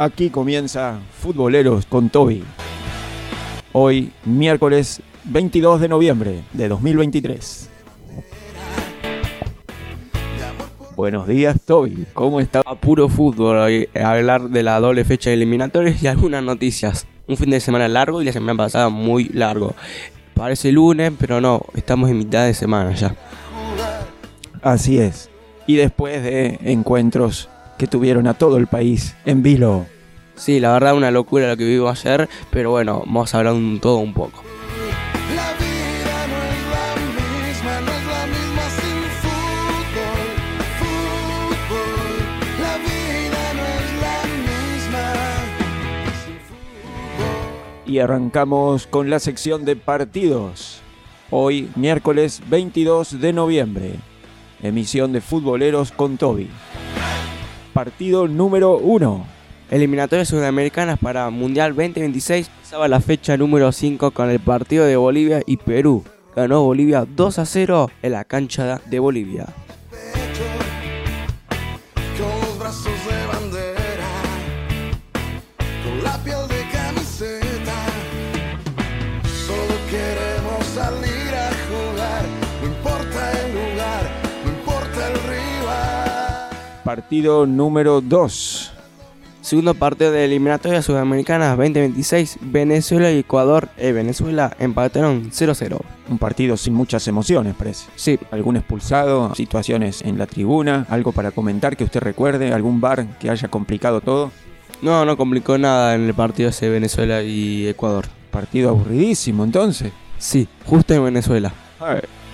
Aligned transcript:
Aquí 0.00 0.30
comienza 0.30 1.00
Futboleros 1.20 1.84
con 1.84 2.08
Toby. 2.08 2.44
Hoy, 3.72 4.12
miércoles 4.24 5.02
22 5.24 5.80
de 5.80 5.88
noviembre 5.88 6.44
de 6.52 6.68
2023. 6.68 7.68
Buenos 10.94 11.26
días, 11.26 11.60
Toby. 11.64 12.06
¿Cómo 12.14 12.38
está? 12.38 12.60
A 12.64 12.76
puro 12.76 13.08
fútbol, 13.08 13.56
hoy, 13.56 13.88
a 14.00 14.12
hablar 14.12 14.50
de 14.50 14.62
la 14.62 14.78
doble 14.78 15.04
fecha 15.04 15.30
de 15.30 15.34
eliminatorios 15.34 16.00
y 16.00 16.06
algunas 16.06 16.44
noticias. 16.44 17.08
Un 17.26 17.36
fin 17.36 17.50
de 17.50 17.58
semana 17.58 17.88
largo 17.88 18.22
y 18.22 18.24
la 18.24 18.32
semana 18.32 18.56
pasada 18.56 18.90
muy 18.90 19.24
largo. 19.30 19.74
Parece 20.34 20.70
lunes, 20.70 21.12
pero 21.18 21.40
no, 21.40 21.62
estamos 21.74 22.08
en 22.08 22.18
mitad 22.18 22.46
de 22.46 22.54
semana 22.54 22.94
ya. 22.94 23.16
Así 24.62 25.00
es. 25.00 25.28
Y 25.66 25.74
después 25.74 26.22
de 26.22 26.60
encuentros 26.62 27.48
que 27.78 27.86
tuvieron 27.86 28.26
a 28.26 28.34
todo 28.34 28.58
el 28.58 28.66
país 28.66 29.16
en 29.24 29.42
vilo. 29.42 29.86
Sí, 30.34 30.60
la 30.60 30.72
verdad 30.72 30.94
una 30.94 31.10
locura 31.10 31.48
lo 31.48 31.56
que 31.56 31.64
vivo 31.64 31.88
ayer, 31.88 32.28
pero 32.50 32.70
bueno, 32.70 33.02
vamos 33.06 33.34
a 33.34 33.38
hablar 33.38 33.54
un 33.54 33.80
todo 33.80 33.98
un 33.98 34.12
poco. 34.12 34.42
Y 47.86 48.00
arrancamos 48.00 48.86
con 48.86 49.08
la 49.08 49.18
sección 49.18 49.64
de 49.64 49.74
partidos. 49.74 50.82
Hoy, 51.30 51.70
miércoles 51.74 52.42
22 52.48 53.18
de 53.18 53.32
noviembre. 53.32 53.94
Emisión 54.62 55.12
de 55.12 55.20
Futboleros 55.20 55.90
con 55.90 56.18
Toby. 56.18 56.48
Partido 57.78 58.26
número 58.26 58.76
1. 58.76 59.24
Eliminatorias 59.70 60.26
sudamericanas 60.26 60.98
para 60.98 61.30
Mundial 61.30 61.76
2026. 61.76 62.50
Estaba 62.60 62.88
la 62.88 62.98
fecha 62.98 63.36
número 63.36 63.70
5 63.70 64.10
con 64.10 64.30
el 64.30 64.40
partido 64.40 64.84
de 64.84 64.96
Bolivia 64.96 65.42
y 65.46 65.58
Perú. 65.58 66.02
Ganó 66.34 66.64
Bolivia 66.64 67.06
2 67.08 67.38
a 67.38 67.46
0 67.46 67.88
en 68.02 68.10
la 68.10 68.24
cancha 68.24 68.80
de 68.84 68.98
Bolivia. 68.98 69.46
Partido 86.98 87.46
número 87.46 88.00
2. 88.00 88.72
Segundo 89.40 89.74
partido 89.74 90.10
de 90.10 90.24
eliminatorias 90.24 90.84
sudamericanas 90.84 91.56
2026. 91.56 92.38
Venezuela 92.40 93.12
y 93.12 93.20
Ecuador. 93.20 93.68
Eh, 93.76 93.92
Venezuela 93.92 94.56
empataron 94.58 95.30
0-0. 95.30 95.78
Un 96.08 96.18
partido 96.18 96.56
sin 96.56 96.74
muchas 96.74 97.06
emociones, 97.06 97.54
parece. 97.54 97.88
Sí, 97.94 98.18
algún 98.32 98.56
expulsado, 98.56 99.32
situaciones 99.36 100.02
en 100.02 100.18
la 100.18 100.26
tribuna, 100.26 100.86
algo 100.90 101.12
para 101.12 101.30
comentar 101.30 101.76
que 101.76 101.84
usted 101.84 102.00
recuerde, 102.00 102.52
algún 102.52 102.80
bar 102.80 103.06
que 103.20 103.30
haya 103.30 103.46
complicado 103.46 104.00
todo. 104.00 104.32
no, 104.82 105.04
no 105.04 105.16
complicó 105.16 105.56
nada 105.56 105.94
en 105.94 106.00
el 106.00 106.14
partido 106.14 106.48
ese 106.48 106.68
Venezuela 106.68 107.22
y 107.22 107.68
Ecuador. 107.68 108.06
Partido 108.32 108.70
aburridísimo 108.70 109.44
entonces. 109.44 109.92
Sí, 110.18 110.48
justo 110.66 110.94
en 110.94 111.04
Venezuela. 111.04 111.52
Ay, 111.78 112.00
Solo 112.00 112.27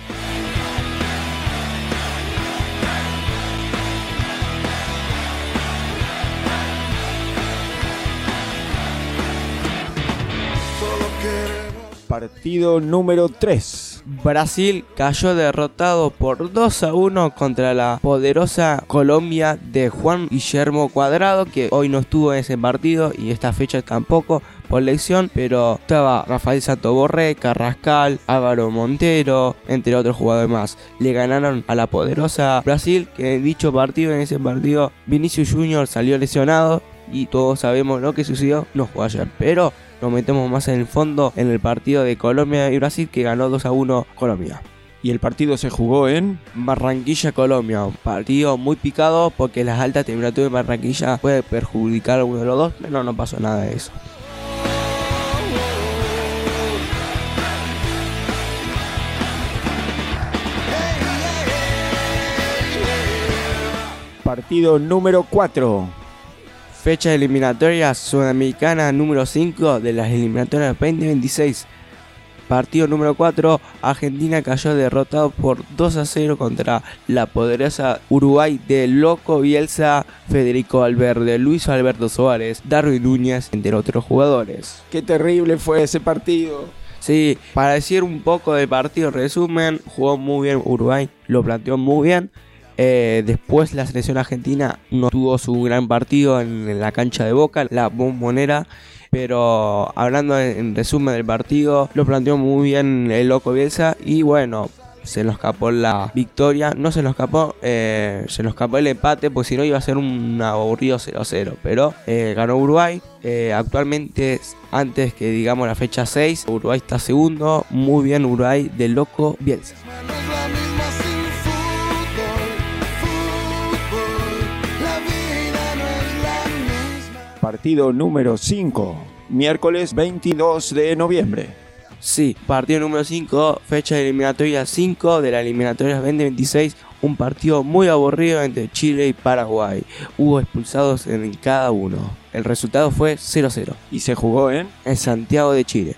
Partido 12.19 12.79
número 12.79 13.27
3. 13.27 14.03
Brasil 14.23 14.85
cayó 14.95 15.35
derrotado 15.35 16.11
por 16.11 16.53
2 16.53 16.83
a 16.83 16.93
1 16.93 17.35
contra 17.35 17.73
la 17.73 17.99
poderosa 18.01 18.81
Colombia 18.87 19.59
de 19.61 19.89
Juan 19.89 20.29
Guillermo 20.29 20.87
Cuadrado, 20.87 21.43
que 21.43 21.67
hoy 21.71 21.89
no 21.89 21.99
estuvo 21.99 22.31
en 22.31 22.39
ese 22.39 22.57
partido 22.57 23.11
y 23.17 23.31
esta 23.31 23.51
fecha 23.51 23.81
tampoco 23.81 24.41
por 24.69 24.81
lección, 24.81 25.29
pero 25.33 25.77
estaba 25.81 26.23
Rafael 26.25 26.61
Santoborré, 26.61 27.35
Carrascal, 27.35 28.17
Álvaro 28.27 28.71
Montero, 28.71 29.57
entre 29.67 29.97
otros 29.97 30.15
jugadores 30.15 30.49
más. 30.49 30.77
Le 30.99 31.11
ganaron 31.11 31.65
a 31.67 31.75
la 31.75 31.87
poderosa 31.87 32.61
Brasil, 32.63 33.09
que 33.17 33.35
en 33.35 33.43
dicho 33.43 33.73
partido, 33.73 34.13
en 34.13 34.21
ese 34.21 34.39
partido, 34.39 34.93
Vinicius 35.05 35.51
Junior 35.51 35.85
salió 35.85 36.17
lesionado 36.17 36.81
y 37.11 37.25
todos 37.25 37.59
sabemos 37.59 38.01
lo 38.01 38.13
que 38.13 38.23
sucedió, 38.23 38.67
no 38.73 38.87
jugó 38.87 39.03
ayer, 39.03 39.27
pero 39.37 39.73
nos 40.05 40.13
metemos 40.13 40.47
más 40.51 40.67
en 40.67 40.79
el 40.79 40.85
fondo 40.85 41.33
en 41.35 41.49
el 41.49 41.59
partido 41.59 42.03
de 42.03 42.15
Colombia 42.15 42.69
y 42.69 42.77
Brasil 42.77 43.09
que 43.09 43.23
ganó 43.23 43.49
2 43.49 43.65
a 43.65 43.71
1 43.71 44.05
Colombia. 44.13 44.61
Y 45.01 45.09
el 45.09 45.19
partido 45.19 45.57
se 45.57 45.71
jugó 45.71 46.07
en... 46.07 46.39
Barranquilla, 46.53 47.31
Colombia, 47.31 47.85
un 47.85 47.95
partido 47.95 48.55
muy 48.55 48.75
picado 48.75 49.31
porque 49.31 49.63
las 49.63 49.79
altas 49.79 50.05
temperaturas 50.05 50.51
de 50.51 50.53
Barranquilla 50.53 51.17
puede 51.17 51.41
perjudicar 51.41 52.19
a 52.19 52.23
uno 52.23 52.37
de 52.37 52.45
los 52.45 52.55
dos, 52.55 52.73
pero 52.79 53.03
no 53.03 53.15
pasó 53.15 53.39
nada 53.39 53.61
de 53.61 53.75
eso. 53.75 53.91
Partido 64.23 64.77
número 64.77 65.25
4. 65.27 66.04
Fecha 66.85 67.15
eliminatoria 67.15 67.95
sudamericana 67.95 68.91
número 68.91 69.25
5 69.25 69.79
de 69.79 69.91
las 69.91 70.11
eliminatorias 70.11 70.77
2026. 70.79 71.65
Partido 72.47 72.85
número 72.85 73.15
4, 73.15 73.59
Argentina 73.81 74.43
cayó 74.43 74.75
derrotado 74.75 75.31
por 75.31 75.63
2 75.77 75.97
a 75.97 76.05
0 76.05 76.37
contra 76.37 76.83
la 77.07 77.25
poderosa 77.25 78.01
Uruguay 78.07 78.59
de 78.67 78.85
Loco 78.85 79.41
Bielsa, 79.41 80.05
Federico 80.29 80.81
Valverde, 80.81 81.39
Luis 81.39 81.67
Alberto 81.69 82.07
Suárez, 82.07 82.61
Darwin 82.65 83.01
Núñez, 83.01 83.49
entre 83.51 83.73
otros 83.73 84.03
jugadores. 84.03 84.83
Qué 84.91 85.01
terrible 85.01 85.57
fue 85.57 85.81
ese 85.81 85.99
partido. 85.99 86.65
Sí, 86.99 87.39
para 87.55 87.73
decir 87.73 88.03
un 88.03 88.21
poco 88.21 88.53
del 88.53 88.67
partido, 88.67 89.09
resumen, 89.09 89.81
jugó 89.87 90.19
muy 90.19 90.49
bien 90.49 90.61
Uruguay, 90.63 91.09
lo 91.25 91.41
planteó 91.41 91.79
muy 91.79 92.09
bien. 92.09 92.29
Eh, 92.77 93.23
después 93.25 93.73
la 93.73 93.85
selección 93.85 94.17
argentina 94.17 94.79
no 94.91 95.09
tuvo 95.09 95.37
su 95.37 95.61
gran 95.61 95.87
partido 95.87 96.41
en, 96.41 96.79
la 96.79 96.91
cancha 96.91 97.25
de 97.25 97.33
Boca, 97.33 97.65
la 97.69 97.87
bombonera. 97.87 98.67
Pero 99.11 99.93
hablando 99.97 100.37
en, 100.39 100.57
en 100.57 100.75
resumen 100.75 101.13
del 101.13 101.25
partido, 101.25 101.89
lo 101.93 102.05
planteó 102.05 102.37
muy 102.37 102.69
bien 102.69 103.09
el 103.11 103.29
loco 103.29 103.53
Bielsa 103.53 103.95
y 104.03 104.23
bueno, 104.23 104.69
se 105.05 105.23
nos 105.23 105.35
escapó 105.35 105.71
la 105.71 106.11
victoria. 106.13 106.73
No 106.75 106.91
se 106.91 107.01
nos 107.01 107.11
escapó, 107.11 107.55
eh, 107.61 108.25
se 108.27 108.43
nos 108.43 108.51
escapó 108.51 108.77
el 108.77 108.87
empate, 108.87 109.31
porque 109.31 109.49
si 109.49 109.57
no 109.57 109.63
iba 109.63 109.77
a 109.77 109.81
ser 109.81 109.97
un 109.97 110.41
aburrido 110.41 110.97
0-0. 110.97 111.53
Pero 111.63 111.93
eh, 112.07 112.33
ganó 112.35 112.57
Uruguay. 112.57 113.01
Actualmente, 113.55 114.39
antes 114.71 115.13
que 115.15 115.31
digamos 115.31 115.67
la 115.67 115.73
fecha 115.75 116.05
6, 116.05 116.45
Uruguay 116.47 116.77
está 116.77 116.99
segundo. 116.99 117.65
Muy 117.69 118.03
bien, 118.03 118.25
Uruguay 118.25 118.69
de 118.77 118.89
loco 118.89 119.37
Bielsa. 119.39 119.75
Partido 127.45 127.93
número 127.93 128.37
5. 128.37 128.95
Miércoles 129.29 129.93
22 129.93 130.73
de 130.73 130.95
noviembre. 130.95 131.49
Sí, 131.99 132.35
partido 132.47 132.79
número 132.79 133.03
5, 133.03 133.61
fecha 133.67 133.93
de 133.93 134.01
eliminatoria 134.01 134.65
5 134.65 135.21
de 135.21 135.29
la 135.29 135.41
eliminatoria 135.41 135.97
2026. 135.97 136.75
Un 137.03 137.15
partido 137.15 137.63
muy 137.63 137.87
aburrido 137.87 138.41
entre 138.41 138.71
Chile 138.71 139.07
y 139.07 139.13
Paraguay. 139.13 139.83
Hubo 140.17 140.39
expulsados 140.39 141.05
en 141.05 141.31
cada 141.35 141.69
uno. 141.69 141.97
El 142.33 142.45
resultado 142.45 142.89
fue 142.89 143.13
0-0 143.13 143.75
Y 143.91 143.99
se 143.99 144.15
jugó 144.15 144.49
en... 144.49 144.67
en 144.83 144.97
Santiago 144.97 145.51
de 145.51 145.65
Chile. 145.65 145.95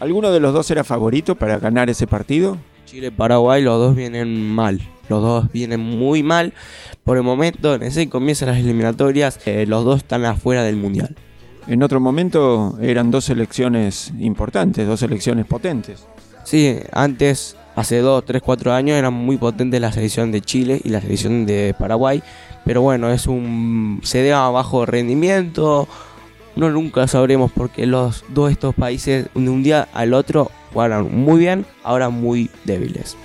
¿Alguno 0.00 0.30
de 0.32 0.40
los 0.40 0.54
dos 0.54 0.70
era 0.70 0.82
favorito 0.82 1.34
para 1.34 1.58
ganar 1.58 1.90
ese 1.90 2.06
partido? 2.06 2.56
Chile 2.86 3.08
y 3.08 3.10
Paraguay, 3.10 3.62
los 3.62 3.78
dos 3.78 3.94
vienen 3.94 4.48
mal. 4.48 4.80
Los 5.10 5.22
dos 5.22 5.52
vienen 5.52 5.80
muy 5.80 6.22
mal. 6.22 6.54
Por 7.02 7.16
el 7.16 7.24
momento, 7.24 7.74
en 7.74 7.82
ese 7.82 8.08
comienzan 8.08 8.48
las 8.48 8.58
eliminatorias, 8.58 9.40
eh, 9.44 9.66
los 9.66 9.84
dos 9.84 9.98
están 9.98 10.24
afuera 10.24 10.62
del 10.62 10.76
mundial. 10.76 11.16
En 11.66 11.82
otro 11.82 11.98
momento 11.98 12.78
eran 12.80 13.10
dos 13.10 13.24
selecciones 13.24 14.12
importantes, 14.20 14.86
dos 14.86 15.00
selecciones 15.00 15.46
potentes. 15.46 16.06
Sí, 16.44 16.78
antes, 16.92 17.56
hace 17.74 17.98
2, 17.98 18.24
3, 18.24 18.40
4 18.40 18.72
años, 18.72 18.96
eran 18.96 19.12
muy 19.12 19.36
potentes 19.36 19.80
la 19.80 19.90
selección 19.90 20.30
de 20.30 20.42
Chile 20.42 20.80
y 20.84 20.90
la 20.90 21.00
selección 21.00 21.44
de 21.44 21.74
Paraguay. 21.76 22.22
Pero 22.64 22.82
bueno, 22.82 23.10
es 23.10 23.26
un. 23.26 24.00
se 24.04 24.18
debe 24.18 24.34
a 24.34 24.48
bajo 24.48 24.86
rendimiento. 24.86 25.88
No 26.54 26.70
nunca 26.70 27.08
sabremos 27.08 27.50
porque 27.50 27.84
los 27.86 28.24
dos 28.28 28.46
de 28.46 28.52
estos 28.52 28.76
países 28.76 29.26
de 29.34 29.50
un 29.50 29.64
día 29.64 29.88
al 29.92 30.14
otro 30.14 30.52
jugaron 30.72 31.12
muy 31.24 31.40
bien, 31.40 31.66
ahora 31.82 32.10
muy 32.10 32.48
débiles. 32.64 33.16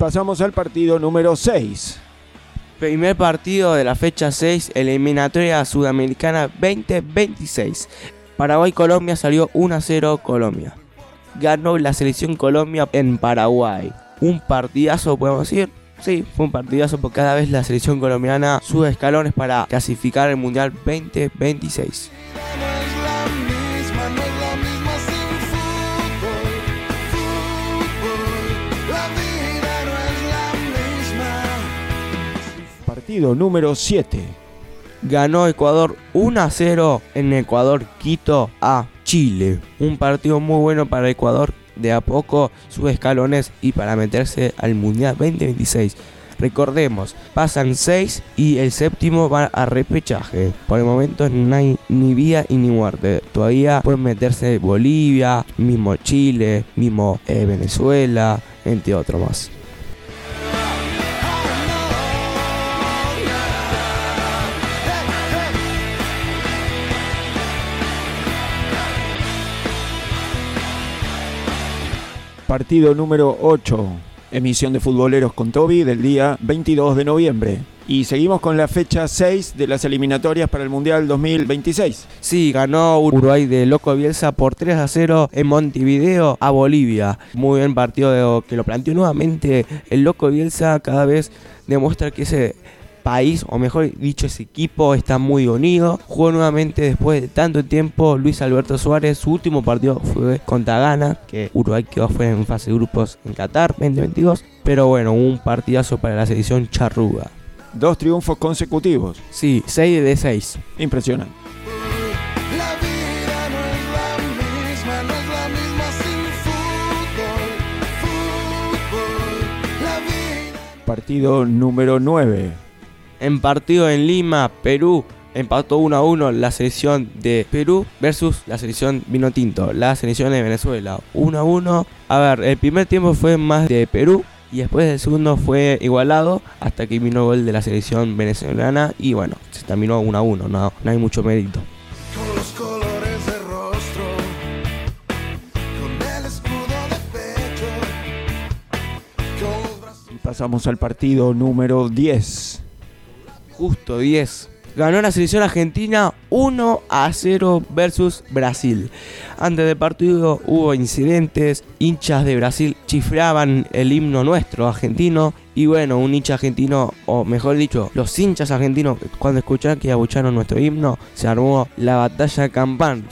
Pasamos 0.00 0.40
al 0.40 0.52
partido 0.52 0.98
número 0.98 1.36
6. 1.36 2.00
Primer 2.78 3.14
partido 3.16 3.74
de 3.74 3.84
la 3.84 3.94
fecha 3.94 4.32
6, 4.32 4.72
eliminatoria 4.74 5.62
sudamericana 5.66 6.48
2026. 6.48 7.86
Paraguay-Colombia 8.38 9.14
salió 9.14 9.50
1 9.52 9.74
a 9.74 9.80
0 9.82 10.20
Colombia. 10.22 10.74
Ganó 11.38 11.76
la 11.76 11.92
selección 11.92 12.34
Colombia 12.36 12.88
en 12.94 13.18
Paraguay. 13.18 13.92
Un 14.22 14.40
partidazo, 14.40 15.18
podemos 15.18 15.50
decir. 15.50 15.68
Sí, 16.00 16.24
fue 16.34 16.46
un 16.46 16.52
partidazo 16.52 16.96
porque 16.96 17.16
cada 17.16 17.34
vez 17.34 17.50
la 17.50 17.62
selección 17.62 18.00
colombiana 18.00 18.60
sube 18.64 18.88
escalones 18.88 19.34
para 19.34 19.66
clasificar 19.68 20.30
el 20.30 20.36
Mundial 20.36 20.72
2026. 20.72 22.10
Partido 33.10 33.34
número 33.34 33.74
7. 33.74 34.20
ganó 35.02 35.48
Ecuador 35.48 35.96
1 36.12 36.40
a 36.40 36.48
0 36.48 37.02
en 37.16 37.32
Ecuador 37.32 37.84
Quito 37.98 38.50
a 38.60 38.86
Chile. 39.02 39.58
Un 39.80 39.96
partido 39.96 40.38
muy 40.38 40.60
bueno 40.60 40.86
para 40.86 41.10
Ecuador, 41.10 41.52
de 41.74 41.90
a 41.90 42.00
poco 42.02 42.52
sube 42.68 42.92
escalones 42.92 43.50
y 43.62 43.72
para 43.72 43.96
meterse 43.96 44.54
al 44.58 44.76
Mundial 44.76 45.16
2026. 45.18 45.96
Recordemos, 46.38 47.16
pasan 47.34 47.74
6 47.74 48.22
y 48.36 48.58
el 48.58 48.70
séptimo 48.70 49.28
va 49.28 49.46
a 49.46 49.66
repechaje. 49.66 50.52
Por 50.68 50.78
el 50.78 50.84
momento 50.84 51.28
no 51.28 51.56
hay 51.56 51.78
ni 51.88 52.14
vida 52.14 52.44
y 52.48 52.58
ni 52.58 52.70
muerte. 52.70 53.24
Todavía 53.32 53.80
pueden 53.82 54.04
meterse 54.04 54.58
Bolivia, 54.58 55.44
mismo 55.56 55.96
Chile, 55.96 56.64
mismo 56.76 57.18
eh, 57.26 57.44
Venezuela, 57.44 58.38
entre 58.64 58.94
otros 58.94 59.20
más. 59.20 59.59
Partido 72.50 72.96
número 72.96 73.38
8. 73.42 73.86
Emisión 74.32 74.72
de 74.72 74.80
Futboleros 74.80 75.32
con 75.32 75.52
Toby 75.52 75.84
del 75.84 76.02
día 76.02 76.36
22 76.40 76.96
de 76.96 77.04
noviembre. 77.04 77.58
Y 77.86 78.02
seguimos 78.02 78.40
con 78.40 78.56
la 78.56 78.66
fecha 78.66 79.06
6 79.06 79.54
de 79.56 79.68
las 79.68 79.84
eliminatorias 79.84 80.50
para 80.50 80.64
el 80.64 80.68
Mundial 80.68 81.06
2026. 81.06 82.08
Sí, 82.18 82.50
ganó 82.50 82.98
Uruguay 82.98 83.46
de 83.46 83.66
Loco 83.66 83.94
Bielsa 83.94 84.32
por 84.32 84.56
3 84.56 84.78
a 84.78 84.88
0 84.88 85.30
en 85.30 85.46
Montevideo 85.46 86.38
a 86.40 86.50
Bolivia. 86.50 87.20
Muy 87.34 87.60
bien 87.60 87.72
partido 87.76 88.42
que 88.42 88.56
lo 88.56 88.64
planteó 88.64 88.94
nuevamente 88.94 89.64
el 89.88 90.02
Loco 90.02 90.28
Bielsa. 90.28 90.80
Cada 90.80 91.04
vez 91.04 91.30
demuestra 91.68 92.10
que 92.10 92.22
ese 92.22 92.56
país, 93.02 93.44
o 93.48 93.58
mejor 93.58 93.90
dicho, 93.96 94.26
ese 94.26 94.44
equipo 94.44 94.94
está 94.94 95.18
muy 95.18 95.46
unido. 95.46 95.98
Jugó 96.06 96.32
nuevamente 96.32 96.82
después 96.82 97.20
de 97.20 97.28
tanto 97.28 97.64
tiempo 97.64 98.16
Luis 98.16 98.42
Alberto 98.42 98.78
Suárez. 98.78 99.18
Su 99.18 99.32
último 99.32 99.62
partido 99.62 100.00
fue 100.00 100.40
contra 100.40 100.78
Ghana, 100.78 101.18
que 101.26 101.50
Uruguay 101.54 101.84
quedó 101.84 102.08
fuera 102.08 102.32
en 102.32 102.46
fase 102.46 102.70
de 102.70 102.76
grupos 102.76 103.18
en 103.24 103.34
Qatar 103.34 103.70
2022. 103.72 104.44
Pero 104.64 104.86
bueno, 104.86 105.12
un 105.12 105.38
partidazo 105.38 105.98
para 105.98 106.14
la 106.14 106.26
selección 106.26 106.68
charruga. 106.68 107.30
Dos 107.72 107.98
triunfos 107.98 108.36
consecutivos. 108.38 109.20
Sí, 109.30 109.62
6 109.66 110.02
de 110.02 110.16
6. 110.16 110.58
Impresionante. 110.78 111.32
La 112.58 112.74
vida 112.76 113.48
no 113.48 113.60
es 113.64 113.84
la 113.94 114.18
misma, 114.18 115.02
no 115.04 115.14
es 115.14 115.26
la 115.28 115.48
misma 115.48 115.86
sin 116.00 116.20
fútbol, 116.42 117.50
fútbol. 118.90 119.38
La 119.82 119.96
vida. 120.00 120.84
Partido 120.84 121.44
número 121.46 122.00
9. 122.00 122.69
En 123.20 123.38
partido 123.40 123.90
en 123.90 124.06
Lima, 124.06 124.50
Perú 124.62 125.04
empató 125.34 125.76
1 125.76 125.94
a 125.94 126.02
1 126.02 126.32
la 126.32 126.50
selección 126.50 127.10
de 127.20 127.46
Perú 127.50 127.84
versus 128.00 128.42
la 128.46 128.56
selección 128.56 129.02
Vino 129.08 129.30
Tinto, 129.30 129.74
la 129.74 129.94
selección 129.94 130.32
de 130.32 130.42
Venezuela. 130.42 130.98
1 131.12 131.38
a 131.38 131.42
1. 131.42 131.86
A 132.08 132.18
ver, 132.18 132.42
el 132.42 132.56
primer 132.56 132.86
tiempo 132.86 133.12
fue 133.12 133.36
más 133.36 133.68
de 133.68 133.86
Perú 133.86 134.24
y 134.50 134.60
después 134.60 134.86
el 134.86 134.98
segundo 134.98 135.36
fue 135.36 135.78
igualado 135.82 136.40
hasta 136.60 136.86
que 136.86 136.98
vino 136.98 137.20
el 137.20 137.26
gol 137.26 137.46
de 137.46 137.52
la 137.52 137.60
selección 137.60 138.16
venezolana 138.16 138.94
y 138.98 139.12
bueno, 139.12 139.36
se 139.50 139.64
terminó 139.64 140.00
1 140.00 140.16
a 140.16 140.22
1, 140.22 140.48
no, 140.48 140.72
no 140.82 140.90
hay 140.90 140.96
mucho 140.96 141.22
mérito. 141.22 141.60
Pasamos 150.22 150.66
al 150.66 150.78
partido 150.78 151.34
número 151.34 151.90
10. 151.90 152.69
Justo 153.60 153.98
10. 153.98 154.48
Ganó 154.74 155.02
la 155.02 155.12
selección 155.12 155.42
argentina 155.42 156.14
1 156.30 156.80
a 156.88 157.12
0 157.12 157.62
versus 157.68 158.24
Brasil. 158.30 158.90
Antes 159.38 159.66
del 159.66 159.76
partido 159.76 160.40
hubo 160.46 160.72
incidentes, 160.72 161.62
hinchas 161.78 162.24
de 162.24 162.36
Brasil 162.36 162.74
chifraban 162.86 163.66
el 163.72 163.92
himno 163.92 164.24
nuestro 164.24 164.66
argentino 164.66 165.34
y 165.54 165.66
bueno, 165.66 165.98
un 165.98 166.14
hincha 166.14 166.34
argentino, 166.34 166.94
o 167.04 167.26
mejor 167.26 167.56
dicho, 167.56 167.90
los 167.92 168.18
hinchas 168.18 168.50
argentinos 168.50 168.96
cuando 169.18 169.40
escucharon 169.40 169.78
que 169.78 169.92
abucharon 169.92 170.34
nuestro 170.34 170.58
himno, 170.58 170.98
se 171.12 171.28
armó 171.28 171.68
la 171.76 171.96
batalla 171.96 172.48
campán. 172.48 173.04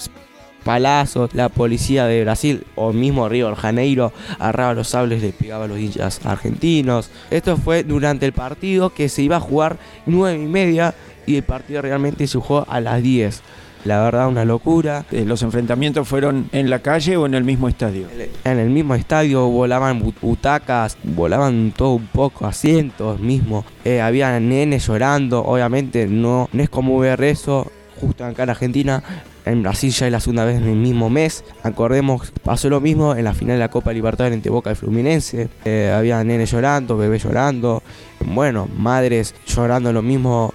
Palazos, 0.69 1.33
la 1.33 1.49
policía 1.49 2.05
de 2.05 2.23
Brasil 2.25 2.63
o 2.75 2.93
mismo 2.93 3.27
Río 3.27 3.49
de 3.49 3.57
Janeiro 3.57 4.13
agarraba 4.39 4.75
los 4.75 4.89
sables 4.89 5.23
le 5.23 5.33
pegaba 5.33 5.65
a 5.65 5.67
los 5.67 5.79
hinchas 5.79 6.21
argentinos. 6.27 7.09
Esto 7.31 7.57
fue 7.57 7.85
durante 7.85 8.27
el 8.27 8.35
partido 8.35 8.91
que 8.91 9.09
se 9.09 9.23
iba 9.23 9.37
a 9.37 9.41
jugar 9.41 9.79
9 10.05 10.43
y 10.43 10.47
media 10.47 10.95
y 11.27 11.37
el 11.37 11.43
partido 11.43 11.81
realmente 11.81 12.27
se 12.27 12.37
jugó 12.39 12.67
a 12.69 12.83
las 12.83 13.03
10. 13.03 13.41
La 13.87 14.03
verdad, 14.03 14.29
una 14.29 14.45
locura. 14.45 15.07
Eh, 15.11 15.25
¿Los 15.25 15.41
enfrentamientos 15.43 16.07
fueron 16.07 16.51
en 16.53 16.69
la 16.69 16.81
calle 16.81 17.17
o 17.17 17.25
en 17.25 17.33
el 17.33 17.45
mismo 17.45 17.71
estadio? 17.71 18.07
En 18.45 18.59
el 18.59 18.69
mismo 18.69 18.95
estadio 18.95 19.49
volaban 19.49 20.03
bu- 20.03 20.13
butacas, 20.21 20.99
volaban 21.03 21.73
todo 21.75 21.93
un 21.95 22.09
poco, 22.09 22.45
asientos 22.47 23.21
mismo. 23.21 23.65
Eh, 23.87 24.03
había 24.03 24.39
nenes 24.39 24.87
llorando, 24.87 25.43
obviamente 25.43 26.07
no, 26.09 26.51
no 26.53 26.63
es 26.63 26.69
como 26.69 26.99
ver 26.99 27.23
eso 27.25 27.71
justo 27.99 28.25
acá 28.25 28.43
en 28.43 28.51
Argentina. 28.51 29.03
En 29.45 29.63
Brasil 29.63 29.91
ya 29.91 30.07
es 30.07 30.13
la 30.13 30.21
segunda 30.21 30.45
vez 30.45 30.57
en 30.57 30.69
el 30.69 30.77
mismo 30.77 31.09
mes. 31.11 31.45
Acordemos, 31.63 32.33
pasó 32.43 32.69
lo 32.69 32.81
mismo 32.81 33.15
en 33.15 33.25
la 33.25 33.35
final 33.35 33.57
de 33.57 33.61
la 33.61 33.71
Copa 33.71 33.93
Libertadores 33.93 34.35
entre 34.35 34.51
Boca 34.51 34.73
y 34.73 34.75
Fluminense. 34.75 35.49
Eh, 35.65 35.93
había 35.95 36.23
nenes 36.25 36.51
llorando, 36.51 36.97
bebés 36.97 37.25
llorando. 37.25 37.83
Bueno, 38.25 38.69
madres 38.77 39.35
llorando 39.47 39.93
lo 39.93 40.03
mismo 40.03 40.53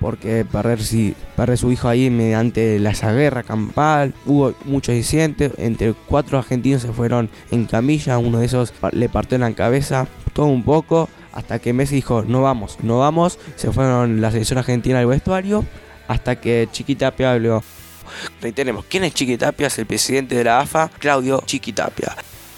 porque 0.00 0.44
perder, 0.44 0.82
si, 0.82 1.14
perder 1.36 1.58
su 1.58 1.72
hijo 1.72 1.88
ahí 1.88 2.10
mediante 2.10 2.78
la, 2.78 2.90
esa 2.90 3.12
guerra 3.12 3.42
campal. 3.42 4.14
Hubo 4.24 4.54
muchos 4.64 4.94
incidentes, 4.94 5.52
entre 5.58 5.94
cuatro 5.94 6.38
argentinos 6.38 6.82
se 6.82 6.92
fueron 6.92 7.30
en 7.50 7.64
camilla, 7.64 8.18
uno 8.18 8.38
de 8.38 8.46
esos 8.46 8.72
le 8.92 9.08
partió 9.08 9.36
en 9.36 9.42
la 9.42 9.52
cabeza, 9.52 10.06
todo 10.32 10.46
un 10.46 10.62
poco, 10.62 11.08
hasta 11.32 11.58
que 11.58 11.72
Messi 11.72 11.96
dijo, 11.96 12.22
no 12.26 12.42
vamos, 12.42 12.78
no 12.82 12.98
vamos, 12.98 13.38
se 13.56 13.72
fueron 13.72 14.20
la 14.20 14.30
selección 14.30 14.58
argentina 14.58 15.00
al 15.00 15.06
vestuario, 15.06 15.64
hasta 16.08 16.36
que 16.36 16.68
Chiquitapia 16.70 17.32
habló. 17.32 17.62
Reiteremos, 18.40 18.84
¿quién 18.88 19.04
es 19.04 19.14
Chiquitapia? 19.14 19.66
Es 19.66 19.78
el 19.78 19.86
presidente 19.86 20.34
de 20.34 20.44
la 20.44 20.60
AFA, 20.60 20.90
Claudio 20.98 21.42
Chiquitapia 21.44 22.16